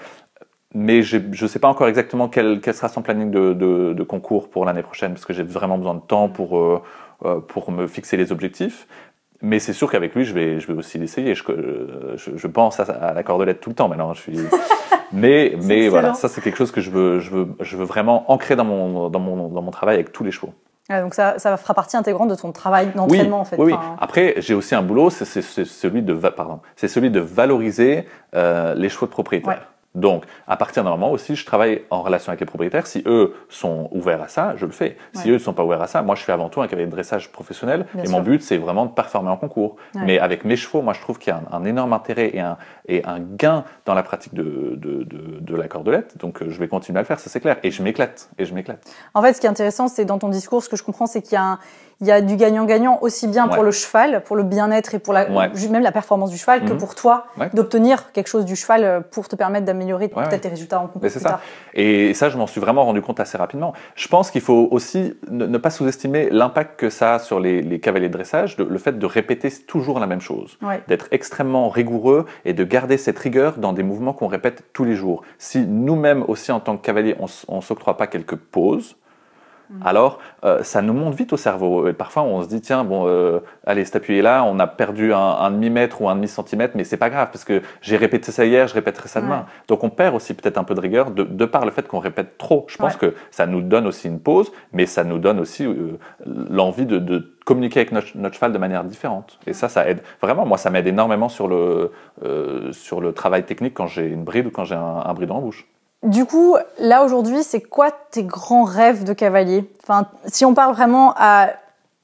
[0.75, 4.03] Mais je ne sais pas encore exactement quel, quel sera son planning de, de, de
[4.03, 6.81] concours pour l'année prochaine, parce que j'ai vraiment besoin de temps pour, euh,
[7.25, 8.87] euh, pour me fixer les objectifs.
[9.43, 11.35] Mais c'est sûr qu'avec lui, je vais, je vais aussi l'essayer.
[11.35, 11.43] Je,
[12.15, 14.13] je, je pense à, à la cordelette tout le temps maintenant.
[14.13, 14.37] Je suis...
[15.13, 15.89] Mais, mais excellent.
[15.91, 18.65] voilà, ça c'est quelque chose que je veux, je veux, je veux vraiment ancrer dans
[18.65, 20.53] mon, dans, mon, dans mon travail avec tous les chevaux.
[20.89, 23.55] Ah, donc ça, ça fera partie intégrante de ton travail d'entraînement en fait.
[23.57, 23.79] Oui, oui.
[23.99, 28.89] Après, j'ai aussi un boulot, c'est celui de, pardon, c'est celui de valoriser euh, les
[28.89, 29.53] chevaux de propriétaires.
[29.53, 29.59] Ouais.
[29.95, 32.87] Donc, à partir d'un moment aussi, je travaille en relation avec les propriétaires.
[32.87, 34.97] Si eux sont ouverts à ça, je le fais.
[35.13, 35.29] Si Ouais.
[35.31, 36.91] eux ne sont pas ouverts à ça, moi, je fais avant tout un cavalier de
[36.91, 37.85] dressage professionnel.
[37.93, 38.17] Bien et sûr.
[38.17, 39.75] mon but, c'est vraiment de performer en concours.
[39.93, 40.01] Ouais.
[40.05, 42.39] Mais avec mes chevaux, moi, je trouve qu'il y a un, un énorme intérêt et
[42.39, 46.17] un, et un gain dans la pratique de, de, de, de la cordelette.
[46.17, 47.57] Donc, euh, je vais continuer à le faire, ça c'est clair.
[47.63, 48.29] Et je m'éclate.
[48.39, 48.83] Et je m'éclate.
[49.13, 51.21] En fait, ce qui est intéressant, c'est dans ton discours, ce que je comprends, c'est
[51.21, 51.59] qu'il y a, un-
[52.01, 55.13] il y a du gagnant-gagnant aussi bien pour le cheval, pour le bien-être et pour
[55.13, 55.49] la, Ouais.
[55.69, 56.77] même la performance du cheval, que Mhm.
[56.77, 57.49] pour toi, Ouais.
[57.53, 61.09] d'obtenir quelque chose du cheval euh, pour te permettre d'améliorer peut-être tes résultats en c'est
[61.19, 61.29] ça.
[61.29, 61.41] tard.
[61.73, 63.73] Et ça, je m'en suis vraiment rendu compte assez rapidement.
[63.95, 67.61] Je pense qu'il faut aussi ne, ne pas sous-estimer l'impact que ça a sur les,
[67.61, 71.69] les cavaliers de dressage, de- le fait de répéter toujours la même chose, d'être extrêmement
[71.69, 75.21] rigoureux et de garder cette rigueur dans des mouvements qu'on répète tous les jours.
[75.37, 78.95] Si nous-mêmes aussi en tant que cavaliers, on, on s'octroie pas quelques pauses,
[79.83, 81.87] alors euh, ça nous monte vite au cerveau.
[81.87, 85.13] Et parfois, on se dit tiens bon, euh, allez, cet appuyé là, on a perdu
[85.13, 87.97] un, un demi mètre ou un demi centimètre, mais c'est pas grave parce que j'ai
[87.97, 89.39] répété ça hier, je répéterai ça demain.
[89.39, 89.45] Ouais.
[89.67, 91.99] Donc on perd aussi peut-être un peu de rigueur de, de par le fait qu'on
[91.99, 92.65] répète trop.
[92.67, 92.99] Je pense Ouais.
[93.09, 96.99] que ça nous donne aussi une pause, mais ça nous donne aussi euh, l'envie de,
[96.99, 99.39] de communiquer avec notre, notre cheval de manière différente.
[99.47, 100.01] Et ça, ça aide.
[100.21, 101.91] Vraiment, moi, ça m'aide énormément sur le,
[102.23, 105.35] euh, sur le travail technique quand j'ai une bride ou quand j'ai un, un bridon
[105.35, 105.65] en bouche.
[106.03, 109.69] Du coup, là aujourd'hui, c'est quoi tes grands rêves de cavalier?
[109.83, 111.47] Enfin, si on parle vraiment à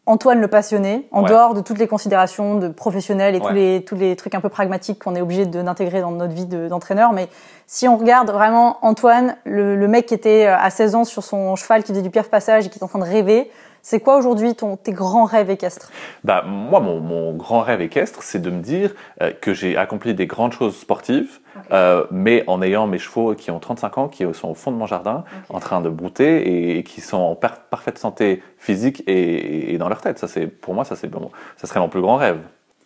[0.05, 1.29] Antoine le passionné, en Ouais.
[1.29, 4.49] dehors de toutes les considérations de professionnels et tous les tous les trucs un peu
[4.49, 7.27] pragmatiques qu'on est obligé de- d'intégrer dans notre vie de- d'entraîneur, mais
[7.67, 11.23] si on regarde vraiment Antoine, le, le mec qui était euh, à 16 ans sur
[11.23, 13.99] son cheval, qui faisait du pierre passage et qui est en train de rêver, c'est
[13.99, 15.91] quoi aujourd'hui ton tes grands rêves équestres?
[16.23, 20.13] Bah, moi, mon, mon grand rêve équestre, c'est de me dire euh, que j'ai accompli
[20.13, 21.39] des grandes choses sportives,
[21.71, 24.77] euh, mais en ayant mes chevaux qui ont 35 ans, qui sont au fond de
[24.77, 29.03] mon jardin, en train de brouter et, et qui sont en par- parfaite santé physique
[29.07, 30.19] et, et dans leur tête.
[30.19, 32.39] Ça, c'est pour moi, ça, c'est bon, ça serait mon plus grand rêve.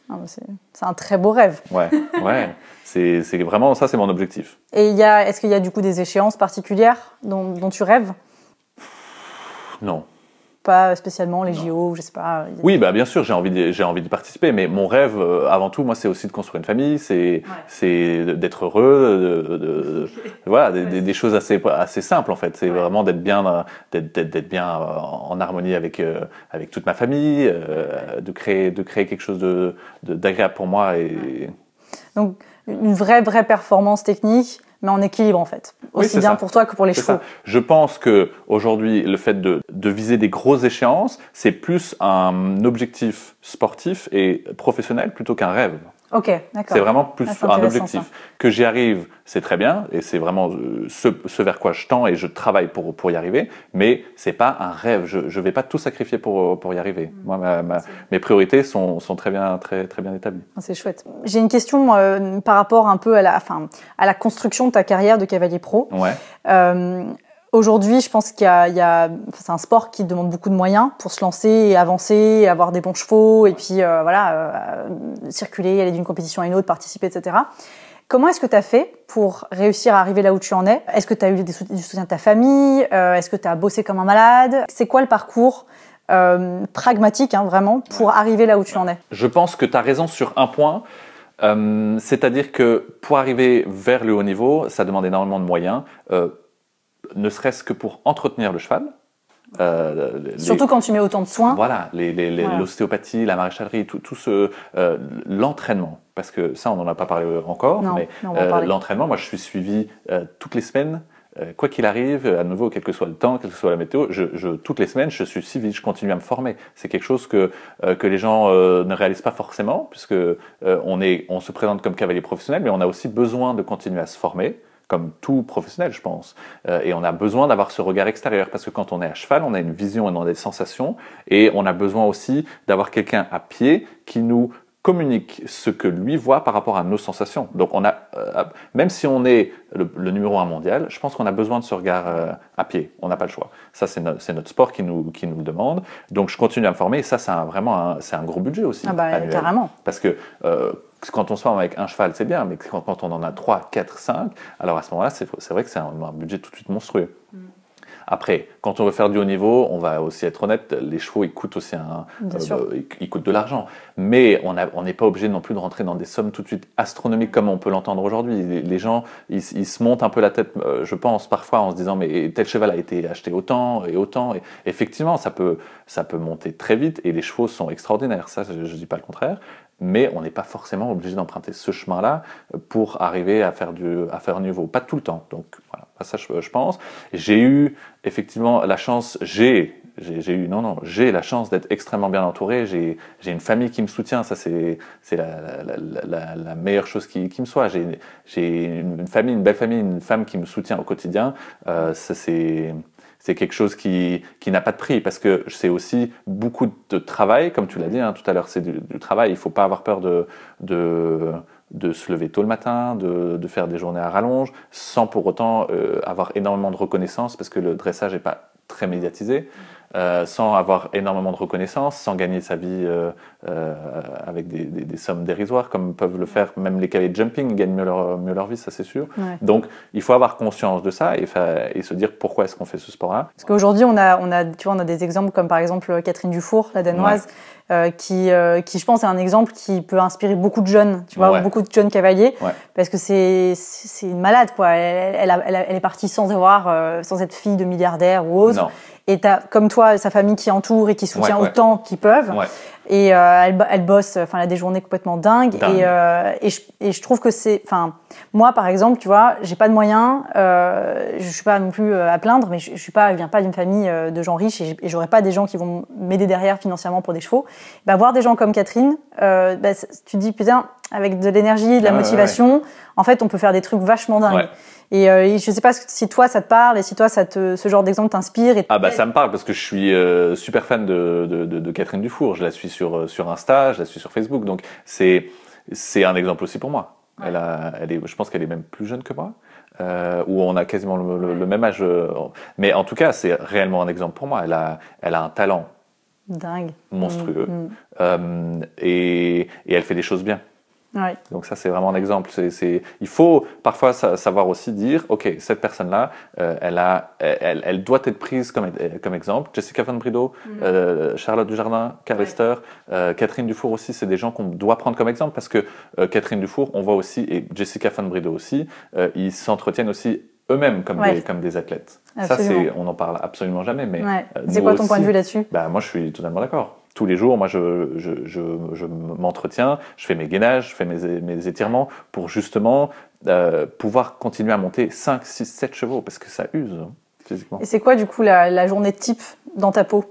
[0.09, 1.61] Ah, bah, C'est un très beau rêve.
[1.71, 1.89] Ouais,
[2.21, 2.53] ouais.
[2.83, 4.57] C'est vraiment ça, c'est mon objectif.
[4.73, 8.11] Et est-ce qu'il y a du coup des échéances particulières dont, dont tu rêves?
[9.81, 10.03] Non.
[10.63, 12.45] Pas spécialement les JO, je sais pas.
[12.63, 15.69] Oui, bah bien sûr, j'ai envie, j'ai envie d'y participer, mais mon rêve, euh, avant
[15.69, 20.09] tout, moi, c'est aussi de construire une famille, c'est, c'est d'être heureux, de, de- de-
[20.45, 22.55] voilà, des, choses assez, assez simples en fait.
[22.55, 26.21] C'est vraiment d'être bien, d'être, bien euh, en harmonie avec euh,
[26.51, 30.97] avec toute ma famille, euh, de créer, de créer quelque chose de- d'agréable pour moi
[30.97, 31.49] et
[32.15, 35.75] Donc une vraie vraie performance technique, mais en équilibre en fait.
[35.93, 36.35] Aussi bien ça.
[36.35, 37.05] pour toi que pour les chevaux.
[37.05, 37.21] ça.
[37.45, 42.63] Je pense que aujourd'hui, le fait de, de viser des grosses échéances, c'est plus un
[42.65, 45.79] objectif sportif et professionnel plutôt qu'un rêve.
[46.13, 46.75] Ok, d'accord.
[46.77, 48.01] C'est vraiment plus Ah, un objectif.
[48.01, 48.05] ça.
[48.37, 51.87] Que j'y arrive, c'est très bien, et c'est vraiment euh, ce, ce vers quoi je
[51.87, 55.05] tends et je travaille pour, pour y arriver, mais c'est pas un rêve.
[55.05, 57.07] Je ne vais pas tout sacrifier pour, pour y arriver.
[57.07, 57.25] Mm.
[57.25, 60.43] Moi, ma- ma- mes priorités sont, sont très, bien, très, très bien établies.
[60.57, 61.03] Ah, C'est chouette.
[61.23, 64.71] J'ai une question euh, par rapport un peu à la, enfin, à la construction de
[64.71, 65.89] ta carrière de cavalier pro.
[65.91, 66.11] Ouais.
[66.47, 67.03] Euh,
[67.53, 70.49] Aujourd'hui, je pense qu'il y a, il y a c'est un sport qui demande beaucoup
[70.49, 74.31] de moyens pour se lancer et avancer, avoir des bons chevaux et puis euh, voilà,
[74.31, 74.89] euh,
[75.29, 77.37] circuler, aller d'une compétition à une autre, participer, etc.
[78.07, 80.81] Comment est-ce que tu as fait pour réussir à arriver là où tu en es?
[80.95, 82.87] Est-ce que tu as eu des du soutien de ta famille?
[82.91, 84.65] Euh, Est-ce que tu as bossé comme un malade?
[84.67, 85.67] C'est quoi le parcours
[86.73, 88.97] pragmatique, hein, vraiment, pour arriver là où tu en es?
[89.09, 90.83] Je pense que tu as raison sur un point.
[91.41, 96.29] Euh, C'est-à-dire que pour arriver vers le haut niveau, ça demande énormément de moyens, euh,
[97.15, 98.83] ne serait-ce que pour entretenir le cheval.
[99.59, 101.53] Euh, les- Surtout quand tu mets autant de soins.
[101.53, 101.89] Voilà,
[102.57, 107.05] l'ostéopathie, la maréchalerie, tout, tout ce euh, l'entraînement, parce que ça on n'en a pas
[107.05, 111.01] parlé encore, Non, mais euh, l'entraînement, moi je suis suivi euh, toutes les semaines.
[111.57, 114.05] Quoi qu'il arrive, à nouveau, quel que soit le temps, quelle que soit la météo,
[114.11, 116.55] je, je, toutes les semaines, je suis suivi, je continue à me former.
[116.75, 117.49] C'est quelque chose que,
[117.81, 120.13] que les gens ne réalisent pas forcément, puisque
[120.63, 123.99] on, est, on se présente comme cavalier professionnel, mais on a aussi besoin de continuer
[123.99, 126.35] à se former, comme tout professionnel, je pense.
[126.67, 129.13] Euh, et on a besoin d'avoir ce regard extérieur, parce que quand on est à
[129.13, 130.95] cheval, on a une vision et on a des sensations,
[131.27, 136.17] et on a besoin aussi d'avoir quelqu'un à pied qui nous communique ce que lui
[136.17, 137.47] voit par rapport à nos sensations.
[137.55, 138.43] Donc on a, euh,
[138.73, 141.63] même si on est le, le numéro un mondial, je pense qu'on a besoin de
[141.63, 142.91] ce regard euh, à pied.
[143.01, 143.49] On n'a pas le choix.
[143.71, 145.83] Ça c'est no- c'est notre sport qui nous qui nous le demande.
[146.11, 146.97] Donc je continue à me former.
[146.99, 148.85] Et ça c'est un- vraiment un, c'est un gros budget aussi.
[148.89, 149.29] Ah bah annuel.
[149.29, 149.69] carrément.
[149.85, 150.73] Parce que euh,
[151.11, 153.69] quand on se forme avec un cheval, c'est bien, mais quand, on en a 3,
[153.71, 156.55] 4, 5, alors à ce moment-là, c'est vrai que c'est un, un budget tout de
[156.55, 157.15] suite monstrueux.
[157.33, 157.39] Mm.
[158.07, 161.23] Après, quand on veut faire du haut niveau, on va aussi être honnête, les chevaux,
[161.23, 162.57] ils coûtent aussi un, euh, bah,
[162.99, 163.65] ils, coûtent de l'argent.
[163.97, 166.67] Mais on n'est pas obligé non plus de rentrer dans des sommes tout de suite
[166.77, 168.41] astronomiques comme on peut l'entendre aujourd'hui.
[168.43, 171.59] Les, les gens, ils, ils se montent un peu la tête, euh, je pense, parfois
[171.59, 174.35] en se disant, mais tel cheval a été acheté autant et autant.
[174.35, 178.29] Et effectivement, ça peut, ça peut monter très vite et les chevaux sont extraordinaires.
[178.29, 179.39] Ça, je ne dis pas le contraire.
[179.79, 182.23] Mais on n'est pas forcément obligé d'emprunter ce chemin-là
[182.69, 184.67] pour arriver à faire du à faire niveau.
[184.67, 185.25] Pas tout le temps.
[185.29, 186.79] Donc voilà, ça je, pense.
[187.11, 192.09] J'ai eu effectivement la chance, j'ai j'ai eu non non j'ai la chance d'être extrêmement
[192.09, 192.65] bien entouré.
[192.65, 194.23] J'ai une famille qui me soutient.
[194.23, 195.63] Ça c'est c'est la,
[196.35, 197.67] la, meilleure chose qui, qui me soit.
[197.67, 201.33] J'ai j'ai une famille, une belle famille, une femme qui me soutient au quotidien.
[201.67, 202.73] Euh, ça c'est
[203.23, 206.97] c'est quelque chose qui, qui n'a pas de prix parce que c'est aussi beaucoup de
[206.97, 209.31] travail, comme tu l'as dit hein, tout à l'heure, c'est du, travail.
[209.31, 210.27] Il faut pas avoir peur de,
[210.59, 211.31] de,
[211.71, 215.25] de se lever tôt le matin, de, de faire des journées à rallonge, sans pour
[215.25, 219.49] autant euh, avoir énormément de reconnaissance parce que le dressage n'est pas très médiatisé.
[219.95, 223.11] Euh, sans avoir énormément de reconnaissance, sans gagner sa vie euh,
[223.47, 223.75] euh,
[224.25, 227.51] avec des, des, des, sommes dérisoires, comme peuvent le faire même les cavaliers de jumping,
[227.51, 229.05] ils gagnent mieux leur, mieux leur vie, ça c'est sûr.
[229.19, 229.37] Ouais.
[229.43, 231.27] Donc il faut avoir conscience de ça et,
[231.75, 233.29] et se dire pourquoi est-ce qu'on fait ce sport-là.
[233.35, 236.01] Parce qu'aujourd'hui, on a, on, a, tu vois, on a des exemples comme par exemple
[236.01, 237.27] Catherine Dufour, la danoise,
[237.69, 237.75] ouais.
[237.75, 241.05] euh, qui, euh, qui, je pense, est un exemple qui peut inspirer beaucoup de jeunes,
[241.07, 241.41] tu vois, ouais.
[241.41, 242.55] beaucoup de jeunes cavaliers, ouais.
[242.73, 244.69] parce que c'est c'est une malade, quoi.
[244.69, 248.59] Elle, elle, est partie sans avoir, euh, sans être fille de milliardaire ou autre.
[248.59, 248.69] Non.
[249.07, 252.31] Et t'as, comme toi, sa famille qui entoure et qui soutient autant qu'ils peuvent.
[252.89, 255.57] Et euh, elle, elle bosse, enfin, elle a des journées complètement dingues.
[255.57, 255.77] Dingue.
[255.77, 257.93] Et, euh, et, je, et je trouve que c'est, enfin,
[258.33, 261.93] moi, par exemple, tu vois, j'ai pas de moyens, euh, je suis pas non plus
[261.93, 264.21] euh, à plaindre, mais je, je suis pas, je viens pas d'une famille euh, de
[264.21, 267.21] gens riches et, et j'aurais pas des gens qui vont m'aider derrière financièrement pour des
[267.21, 267.45] chevaux.
[267.85, 271.79] Bah, voir des gens comme Catherine, euh, bah, tu te dis putain, avec de l'énergie,
[271.79, 272.67] de la ah, motivation, ouais, ouais.
[272.97, 274.49] en fait, on peut faire des trucs vachement dingues.
[274.91, 274.97] Ouais.
[274.99, 277.55] Et euh, je sais pas si toi ça te parle et si toi ça te,
[277.55, 278.57] ce genre d'exemple t'inspire.
[278.57, 278.65] Et...
[278.69, 281.59] Ah bah ça me parle parce que je suis euh, super fan de, de, de,
[281.59, 282.35] de, Catherine Dufour.
[282.35, 284.45] Je la suis sur sur Insta, je la suis sur Facebook.
[284.45, 285.27] Donc c'est
[285.71, 286.97] c'est un exemple aussi pour moi.
[287.19, 287.25] Ouais.
[287.27, 289.33] Elle a, elle est, je pense qu'elle est même plus jeune que moi.
[289.81, 291.81] Euh, où on a quasiment le, le, le, même âge.
[291.81, 292.07] euh,
[292.59, 294.41] Mais en tout cas, c'est réellement un exemple pour moi.
[294.43, 295.67] Elle a, elle a un talent
[296.27, 297.69] dingue, monstrueux, mmh,
[297.99, 300.39] euh, et, et elle fait des choses bien.
[300.95, 301.17] Ouais.
[301.31, 302.29] Donc ça, c'est vraiment un exemple.
[303.01, 308.01] Il faut parfois savoir aussi dire, ok, cette personne-là, euh, elle a, elle, elle, doit
[308.03, 309.49] être prise comme, comme exemple.
[309.53, 310.63] Jessica Van Brido, mm -hmm.
[310.63, 312.25] euh, Charlotte Dujardin, Carl ouais.
[312.25, 312.55] Lester,
[312.91, 315.65] euh, Catherine Dufour aussi, c'est des gens qu'on doit prendre comme exemple parce que
[315.99, 320.21] euh, Catherine Dufour, on voit aussi, et Jessica Van Brido aussi, euh, ils s'entretiennent aussi
[320.51, 321.15] eux-mêmes comme, ouais.
[321.15, 322.01] des, comme des athlètes.
[322.17, 322.65] Absolument.
[322.65, 323.85] Ça, on n'en parle absolument jamais.
[323.85, 324.01] Mais
[324.47, 325.45] c'est quoi ton aussi, point de vue là-dessus?
[325.51, 330.27] bah, Moi, je suis totalement d'accord tous les jours, moi, je, m'entretiens, je fais mes
[330.27, 332.89] gainages, je fais mes, étirements pour justement
[333.27, 336.91] euh, pouvoir continuer à monter 5, 6, 7 chevaux parce que ça use hein,
[337.25, 337.59] physiquement.
[337.59, 339.21] Et c'est quoi, du coup, la, journée type
[339.55, 340.05] dans ta peau?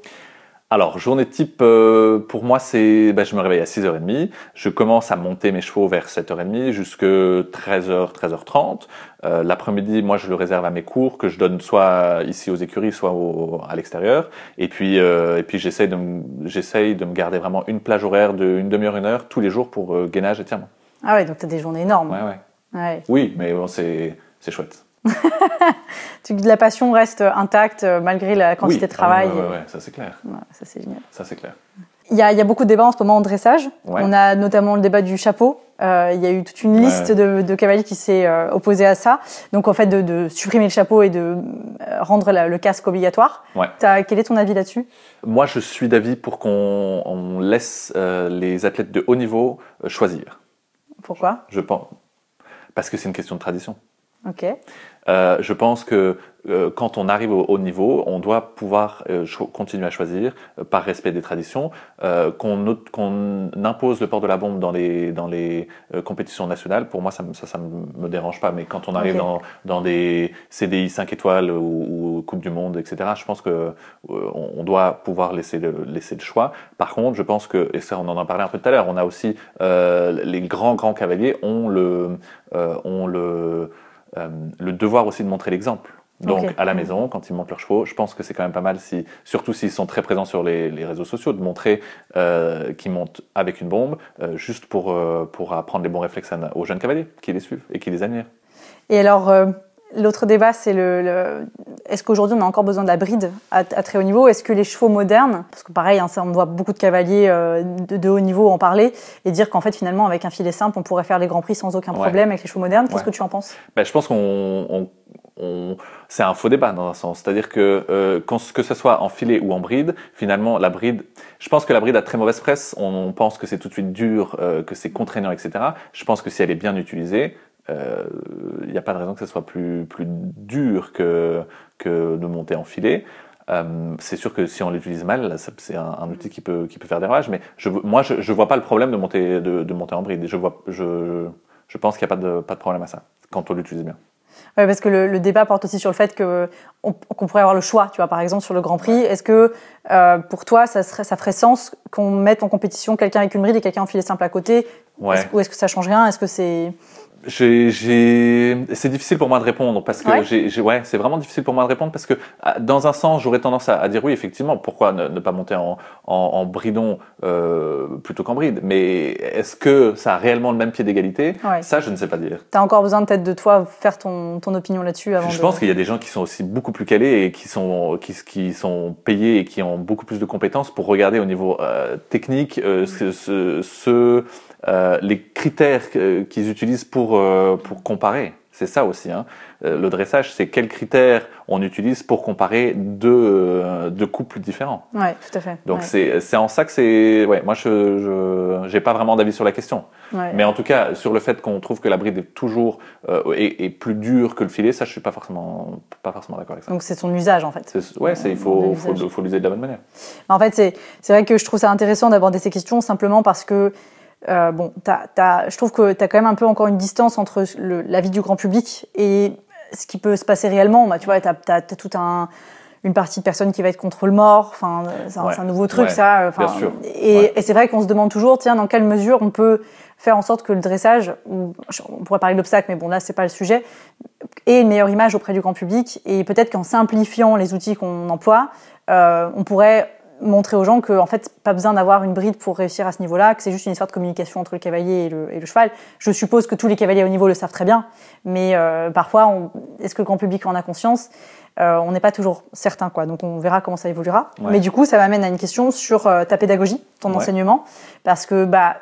[0.72, 5.12] Alors, journée type, euh, pour moi, c'est, ben, je me réveille à 6h30, je commence
[5.12, 8.86] à monter mes chevaux vers 7h30 jusque 13h, 13h30.
[9.24, 12.56] Euh, L'après-midi, moi, je le réserve à mes cours que je donne soit ici aux
[12.56, 14.30] écuries, soit au, à l'extérieur.
[14.56, 15.98] Et puis, euh, et puis j'essaye de,
[16.46, 19.50] j'essaye de me garder vraiment une plage horaire de une demi-heure, une heure tous les
[19.50, 20.70] jours pour gainage et tirement.
[21.04, 22.12] Ah ouais, donc tu as des journées énormes.
[22.12, 22.80] Ouais, ouais.
[22.80, 23.02] ouais.
[23.10, 24.16] Oui, mais bon, c'est
[24.48, 24.86] chouette.
[26.44, 28.88] la passion reste intacte malgré la quantité Oui.
[28.88, 29.28] de travail.
[29.30, 30.18] Ah, ouais, et- ouais, ouais, ça c'est clair.
[30.52, 31.00] Ça c'est génial.
[31.10, 31.54] Ça c'est clair.
[32.10, 33.70] Il y, a, il y a beaucoup de débats en ce moment en dressage.
[33.86, 35.60] On a notamment le débat du chapeau.
[35.80, 38.84] Euh, il y a eu toute une liste de, de cavaliers qui s'est euh, opposée
[38.84, 39.20] à ça.
[39.52, 41.36] Donc en fait de, de supprimer le chapeau et de
[41.80, 43.44] euh, rendre la- le casque obligatoire.
[43.80, 44.86] Quel est ton avis là-dessus?
[45.24, 49.88] Moi, je suis d'avis pour qu'on on laisse euh, les athlètes de haut niveau euh,
[49.88, 50.40] choisir.
[51.02, 51.44] Pourquoi?
[51.48, 51.86] Je pense
[52.74, 53.74] parce que c'est une question de tradition.
[54.28, 54.44] Ok.
[55.08, 56.16] Euh, je pense que
[56.48, 60.64] euh, quand on arrive au haut niveau, on doit pouvoir euh, continuer à choisir euh,
[60.64, 61.70] par respect des traditions,
[62.02, 66.46] euh, qu'on qu'on impose le port de la bombe dans les, dans les euh, compétitions
[66.48, 66.88] nationales.
[66.88, 68.50] Pour moi, ça, me- ça, ça me dérange pas.
[68.52, 72.76] Mais quand on arrive dans, dans des CDI 5 étoiles ou, ou Coupe du Monde,
[72.76, 73.72] etc., je pense que euh,
[74.34, 76.52] on doit pouvoir laisser le, laisser le choix.
[76.78, 78.72] Par contre, je pense que, et ça, on en a parlé un peu tout à
[78.72, 82.18] l'heure, on a aussi euh, les grands grands cavaliers ont le,
[82.54, 83.70] euh, ont le
[84.16, 85.92] le devoir aussi de montrer l'exemple.
[86.22, 88.52] Donc à la maison, quand ils montent leurs chevaux, je pense que c'est quand même
[88.52, 91.80] pas mal, si, surtout s'ils sont très présents sur les, les réseaux sociaux, de montrer
[92.16, 96.32] euh, qu'ils montent avec une bombe, euh, juste pour, euh, pour apprendre les bons réflexes
[96.54, 98.26] aux jeunes cavaliers qui les suivent et qui les admirent.
[98.88, 99.46] Et alors, euh,
[99.96, 101.46] l'autre débat, c'est le, le-
[101.88, 104.28] est-ce qu'aujourd'hui on a encore besoin de la bride à, à très haut niveau?
[104.28, 107.26] Est-ce que les chevaux modernes, parce que pareil, hein, ça, on voit beaucoup de cavaliers
[107.28, 108.92] euh, de, de haut niveau en parler,
[109.24, 111.54] et dire qu'en fait finalement avec un filet simple, on pourrait faire les grands prix
[111.54, 111.98] sans aucun Ouais.
[111.98, 112.86] problème avec les chevaux modernes.
[112.88, 113.04] Qu'est-ce Ouais.
[113.04, 113.54] que tu en penses?
[113.76, 114.14] Ben, je pense qu'on
[114.70, 114.88] on-
[115.40, 115.76] on-
[116.08, 117.20] c'est un faux débat dans un sens.
[117.20, 118.20] C'est-à-dire que euh,
[118.54, 121.02] que ce soit en filet ou en bride, finalement, la bride,
[121.38, 122.74] je pense que la bride a très mauvaise presse.
[122.78, 125.50] On, on pense que c'est tout de suite dur, euh, que c'est contraignant, etc.
[125.92, 127.36] Je pense que si elle est bien utilisée,
[127.70, 128.04] euh,
[128.64, 131.42] il n'y a pas de raison que ce soit plus, plus dur que,
[131.78, 133.04] que de monter en filet.
[133.50, 136.78] Euh, c'est sûr que si on l'utilise mal, c'est un, un outil qui peut, qui
[136.78, 137.28] peut faire des ravages.
[137.28, 140.02] Mais je, moi, je ne vois pas le problème de monter, de, de monter en
[140.02, 140.26] bride.
[140.26, 141.26] Je, vois, je,
[141.66, 143.84] je pense qu'il n'y a pas de, pas de problème à ça quand on l'utilise
[143.84, 143.96] bien.
[144.56, 146.48] Ouais, parce que le, le débat porte aussi sur le fait que
[146.80, 149.00] qu'on pourrait avoir le choix, tu vois, par exemple sur le Grand Prix.
[149.00, 149.52] Est-ce que
[149.90, 153.42] euh, pour toi, ça, serait, ça ferait sens qu'on mette en compétition quelqu'un avec une
[153.42, 154.66] bride et quelqu'un en filet simple à côté?
[154.98, 155.16] Ouais.
[155.32, 156.06] Ou est-ce que ça change rien?
[156.06, 156.72] Est-ce que c'est
[157.26, 160.60] C'est difficile pour moi de répondre parce que Ouais.
[160.62, 163.38] ouais, c'est vraiment difficile pour moi de répondre parce que ah, dans un sens, j'aurais
[163.40, 166.98] tendance à, à dire oui, effectivement, pourquoi ne, ne pas monter en, en, en bridon
[167.24, 168.60] euh, plutôt qu'en bride?
[168.62, 171.34] Mais est-ce que ça a réellement le même pied d'égalité?
[171.44, 171.62] Ouais.
[171.62, 172.38] Ça, je ne sais pas dire.
[172.50, 175.40] T'as encore besoin peut-être de toi faire ton, ton opinion là-dessus avant Je de...
[175.42, 177.98] pense qu'il y a des gens qui sont aussi beaucoup plus calés et qui sont,
[178.00, 181.56] qui, qui sont payés et qui ont beaucoup plus de compétences pour regarder au niveau
[181.60, 184.24] euh, technique euh, ce, ce- ce,
[185.02, 188.34] les critères qu'ils utilisent pour, euh, pour comparer.
[188.54, 189.10] C'est ça aussi.
[189.10, 189.24] Hein.
[189.64, 194.86] Euh, Le dressage, c'est quels critères on utilise pour comparer deux, euh, deux couples différents.
[194.92, 195.56] Ouais, tout à fait.
[195.64, 196.20] Donc ouais.
[196.20, 197.24] c'est en ça que c'est...
[197.24, 199.84] Ouais, moi, je n'ai pas vraiment d'avis sur la question.
[200.12, 200.32] Ouais.
[200.34, 203.32] Mais en tout cas, sur le fait qu'on trouve que la bride est toujours euh,
[203.32, 206.52] est, est plus dure que le filet, ça, je suis pas forcément pas forcément d'accord
[206.52, 206.70] avec ça.
[206.70, 207.70] Donc c'est son usage en fait.
[207.70, 209.78] C'est il faut faut, faut l'user de la bonne manière.
[210.28, 213.72] En fait, c'est vrai que je trouve ça intéressant d'aborder ces questions simplement parce que
[214.28, 216.76] euh, bon, t'as, t'as, je trouve que tu as quand même un peu encore une
[216.78, 219.32] distance entre le, la vie du grand public et
[219.72, 220.86] ce qui peut se passer réellement.
[220.86, 222.28] Bah, tu vois, tu as, tout un
[222.84, 224.48] une partie de personnes qui va être contre le mort.
[224.52, 225.34] Enfin, c'est un, Ouais.
[225.34, 225.94] c'est un nouveau truc, Ouais.
[225.94, 226.26] ça.
[226.28, 226.72] Enfin, Bien sûr.
[226.82, 227.32] Et, Ouais.
[227.36, 229.62] et c'est vrai qu'on se demande toujours, tiens, dans quelle mesure on peut
[229.96, 231.54] faire en sorte que le dressage, ou
[231.88, 233.62] on pourrait parler d'obstacles, mais bon, là, c'est pas le sujet,
[234.46, 236.00] ait une meilleure image auprès du grand public.
[236.06, 238.48] Et peut-être qu'en simplifiant les outils qu'on emploie,
[238.90, 239.88] euh, on pourrait
[240.22, 243.00] montrer aux gens que en fait pas besoin d'avoir une bride pour réussir à ce
[243.02, 245.46] niveau-là, que c'est juste une histoire de communication entre le cavalier et le, et le
[245.46, 245.70] cheval.
[245.98, 247.86] Je suppose que tous les cavaliers au niveau le savent très bien,
[248.24, 251.10] mais euh, parfois, est-ce que le grand public en a conscience?
[251.60, 253.04] Euh, On n'est pas toujours certain, quoi.
[253.04, 254.30] Donc on verra comment ça évoluera.
[254.40, 254.52] Ouais.
[254.52, 257.16] Mais du coup, ça m'amène à une question sur euh, ta pédagogie, ton Ouais.
[257.16, 257.64] enseignement,
[258.04, 258.76] parce que bah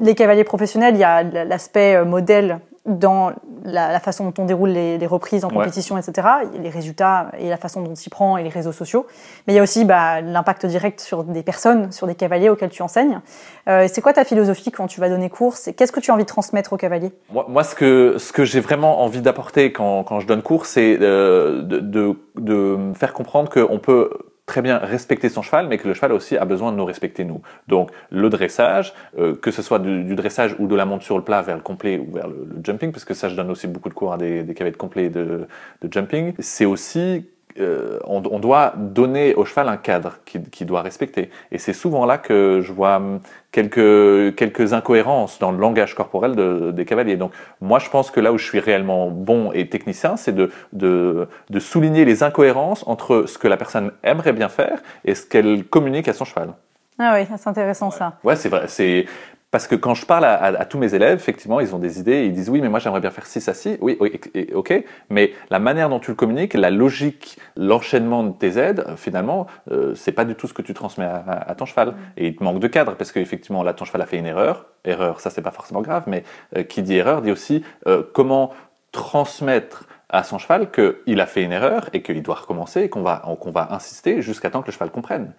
[0.00, 3.32] les cavaliers professionnels, il y a l'aspect modèle dans
[3.64, 5.54] la, la façon dont on déroule les, les reprises en Ouais.
[5.56, 6.26] compétition, etc.,
[6.60, 9.06] les résultats et la façon dont on s'y prend et les réseaux sociaux.
[9.46, 12.70] Mais il y a aussi bah, l'impact direct sur des personnes, sur des cavaliers auxquels
[12.70, 13.20] tu enseignes.
[13.68, 15.54] Euh, c'est quoi ta philosophie quand tu vas donner cours?
[15.76, 17.12] Qu'est-ce que tu as envie de transmettre aux cavaliers?
[17.32, 20.66] Moi, moi, ce que ce que j'ai vraiment envie d'apporter quand quand je donne cours,
[20.66, 24.10] c'est euh, de, de de faire comprendre qu'on peut
[24.46, 27.24] très bien respecter son cheval, mais que le cheval aussi a besoin de nous respecter
[27.24, 27.42] nous.
[27.66, 31.24] Donc le dressage, euh, que ce soit du, dressage ou de la monte sur le
[31.24, 33.66] plat vers le complet ou vers le, le jumping, parce que ça je donne aussi
[33.66, 35.48] beaucoup de cours à des, des cavaliers de complet de,
[35.82, 37.26] de jumping, c'est aussi
[37.60, 41.30] euh, on, on doit donner au cheval un cadre qu'il qu'il doit respecter.
[41.52, 43.20] Et c'est souvent là que je vois hum,
[43.52, 47.16] quelques, quelques incohérences dans le langage corporel de- des cavaliers.
[47.16, 50.50] Donc moi je pense que là où je suis réellement bon et technicien, c'est de,
[50.72, 55.26] de, de souligner les incohérences entre ce que la personne aimerait bien faire et ce
[55.26, 56.50] qu'elle communique à son cheval.
[56.98, 58.14] Ah oui, c'est intéressant ça.
[58.24, 58.64] Ouais, c'est vrai.
[58.68, 59.04] C'est
[59.52, 62.32] Parce que quand je parle à, tous mes élèves, effectivement, ils ont des idées, ils
[62.32, 63.78] disent oui, mais moi j'aimerais bien faire ci, ça, ci.
[63.80, 64.20] Oui, oui,
[64.52, 64.84] ok.
[65.08, 69.94] Mais la manière dont tu le communiques, la logique, l'enchaînement de tes aides, finalement, euh,
[69.94, 71.94] c'est pas du tout ce que tu transmets à, ton cheval.
[72.16, 74.66] Et il te manque de cadre parce qu'effectivement, là, ton cheval a fait une erreur.
[74.84, 76.24] Erreur, ça c'est pas forcément grave, mais
[76.56, 78.52] euh, qui dit erreur dit aussi euh, comment
[78.90, 83.02] transmettre à son cheval qu'il a fait une erreur et qu'il doit recommencer et qu'on
[83.02, 85.32] va, qu'on va insister jusqu'à temps que le cheval comprenne.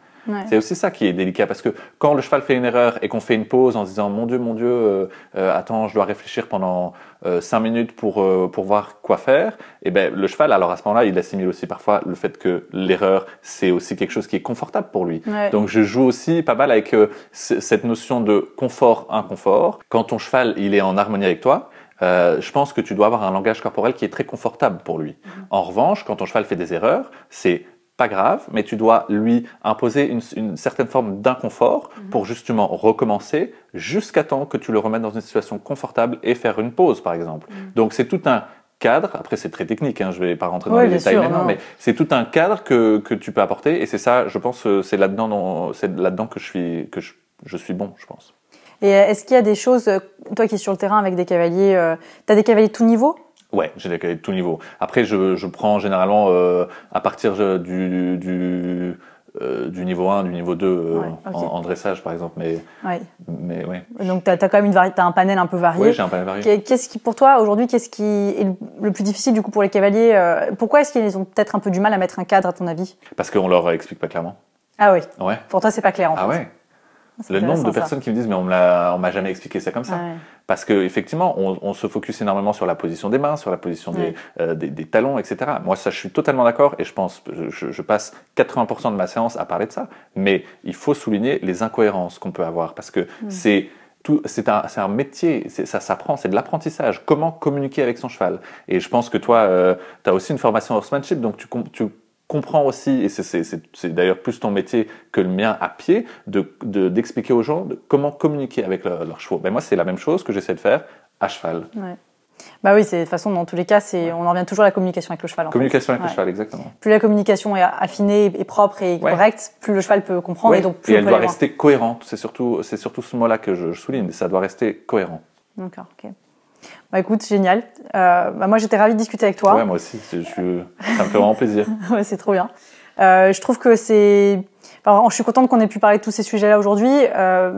[0.47, 3.07] C'est aussi ça qui est délicat parce que quand le cheval fait une erreur et
[3.07, 5.93] qu'on fait une pause en se disant mon Dieu, mon Dieu, euh, euh, attends, je
[5.93, 6.93] dois réfléchir pendant
[7.25, 8.15] euh, cinq minutes pour
[8.51, 9.53] pour voir quoi faire,
[9.83, 12.37] et eh ben le cheval, alors à ce moment-là, il assimile aussi parfois le fait
[12.37, 15.21] que l'erreur c'est aussi quelque chose qui est confortable pour lui.
[15.51, 16.95] Donc je joue aussi pas mal avec
[17.31, 19.79] cette notion de confort inconfort.
[19.89, 21.69] Quand ton cheval il est en harmonie avec toi,
[22.01, 24.99] euh, je pense que tu dois avoir un langage corporel qui est très confortable pour
[24.99, 25.17] lui.
[25.23, 25.47] Mhm.
[25.49, 27.65] En revanche, quand ton cheval fait des erreurs, c'est
[27.97, 32.09] pas grave, mais tu dois lui imposer une, certaine forme d'inconfort mhm.
[32.09, 36.59] pour justement recommencer jusqu'à temps que tu le remettes dans une situation confortable et faire
[36.59, 37.47] une pause, par exemple.
[37.49, 37.71] Mhm.
[37.75, 38.45] Donc c'est tout un
[38.79, 41.57] cadre, après c'est très technique, hein, je vais pas rentrer dans les détails maintenant, mais
[41.79, 44.83] c'est tout un cadre que, que tu peux apporter et c'est ça, je pense, euh,
[44.83, 48.35] c'est là-dedans, c'est là-dedans que je suis, que je suis bon, je pense.
[48.81, 49.99] Et euh, est-ce qu'il y a des choses, euh,
[50.35, 51.95] toi qui es sur le terrain avec des cavaliers, euh,
[52.25, 53.15] tu as des cavaliers de tout niveau?
[53.53, 54.59] Ouais, j'ai des cavaliers de tout niveau.
[54.79, 58.99] Après, je, je prends généralement euh, à partir du, du,
[59.41, 61.01] euh, du, niveau 1, du niveau 2
[61.33, 62.33] en, dressage, par exemple.
[62.37, 63.01] Mais, ouais.
[63.27, 63.85] mais ouais.
[64.01, 65.81] Donc, tu as, quand même une as un panel un peu varié.
[65.81, 66.61] Oui, j'ai un panel varié.
[66.61, 68.47] Qu'est-ce qui, pour toi, aujourd'hui, qu'est-ce qui est
[68.81, 70.19] le plus difficile du coup pour les cavaliers
[70.57, 72.67] Pourquoi est-ce qu'ils ont peut-être un peu du mal à mettre un cadre, à ton
[72.67, 72.97] avis?
[73.15, 74.35] Parce qu'on leur explique pas clairement.
[74.77, 74.99] Ah oui.
[75.19, 75.39] Ouais.
[75.47, 76.23] Pour toi, c'est pas clair en ah fait.
[76.25, 76.51] Ah ouais
[77.29, 79.99] le nombre de personnes qui me disent mais on m'a jamais expliqué ça comme ça.
[80.45, 83.57] Parce que effectivement on, on, se focus énormément sur la position des mains sur la
[83.57, 86.93] position des, euh, des, des, talons etc moi ça je suis totalement d'accord et je
[86.93, 89.89] pense je, je, passe 80% de ma séance à parler de ça.
[90.15, 93.29] Mais il faut souligner les incohérences qu'on peut avoir parce que mm.
[93.29, 93.69] c'est
[94.25, 97.03] c'est un, un, métier, ça s'apprend, c'est de l'apprentissage.
[97.05, 98.39] Comment communiquer avec son cheval?
[98.69, 101.87] Et je pense que toi, euh, tu as aussi une formation horsemanship, donc tu, tu
[102.27, 107.37] comprends aussi, et c'est d'ailleurs plus ton métier que le mien à pied, d'expliquer de,
[107.37, 109.37] aux gens de comment communiquer avec leurs chevaux.
[109.37, 110.83] Ben moi, c'est la même chose que j'essaie de faire
[111.19, 111.67] à cheval.
[111.75, 111.95] Ouais.
[112.63, 114.63] Bah oui, c'est de toute façon dans tous les cas, c'est on en revient toujours
[114.63, 115.47] à la communication avec le cheval.
[115.47, 116.71] En communication avec le cheval, exactement.
[116.79, 120.61] Plus la communication est affinée, et propre et correcte, plus le cheval peut comprendre et
[120.61, 122.03] donc plus et elle doit rester cohérente.
[122.05, 124.11] C'est surtout c'est surtout ce mot-là que je, je souligne.
[124.11, 125.21] Ça doit rester cohérent.
[125.55, 125.85] D'accord.
[126.03, 126.11] ok.
[126.91, 127.63] Bah écoute, génial.
[127.95, 129.55] Euh, bah moi j'étais ravie de discuter avec toi.
[129.55, 130.63] Ouais, moi aussi, je, ça me
[131.09, 131.65] fait vraiment plaisir.
[131.91, 132.49] ouais, c'est trop bien.
[132.99, 134.39] Euh, je trouve que c'est
[134.87, 136.89] alors, je suis contente qu'on ait pu parler de tous ces sujets-là aujourd'hui.
[136.89, 137.51] Euh,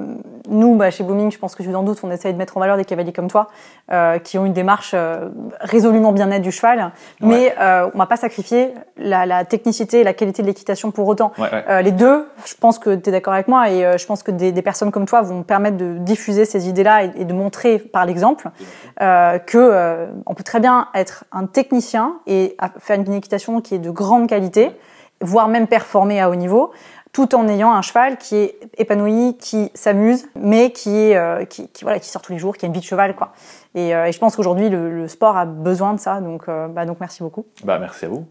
[0.49, 2.59] nous, bah, chez Booming, je pense que tu en doute, on essaye de mettre en
[2.59, 3.49] valeur des cavaliers comme toi,
[3.91, 8.17] euh, qui ont une démarche euh, résolument bien-être du cheval, mais euh, on va pas
[8.17, 11.31] sacrifier la, la, technicité et la qualité de l'équitation pour autant.
[11.37, 14.31] Ouais, les deux, je pense que tu es d'accord avec moi, et je pense que
[14.31, 17.77] des, des, personnes comme toi vont permettre de diffuser ces idées-là et, et, de montrer
[17.77, 18.49] par l'exemple
[18.99, 23.91] que on peut très bien être un technicien et faire une équitation qui est de
[23.91, 24.71] grande qualité,
[25.21, 26.71] voire même performer à haut niveau,
[27.11, 31.69] tout en ayant un cheval qui est épanoui, qui s'amuse, mais qui est euh, qui,
[31.81, 33.31] voilà qui sort tous les jours, qui a une vie de cheval quoi.
[33.75, 36.67] Et, euh, et je pense qu'aujourd'hui le, le, sport a besoin de ça, donc euh,
[36.67, 37.45] bah donc merci beaucoup.
[37.63, 38.25] Bah merci à vous.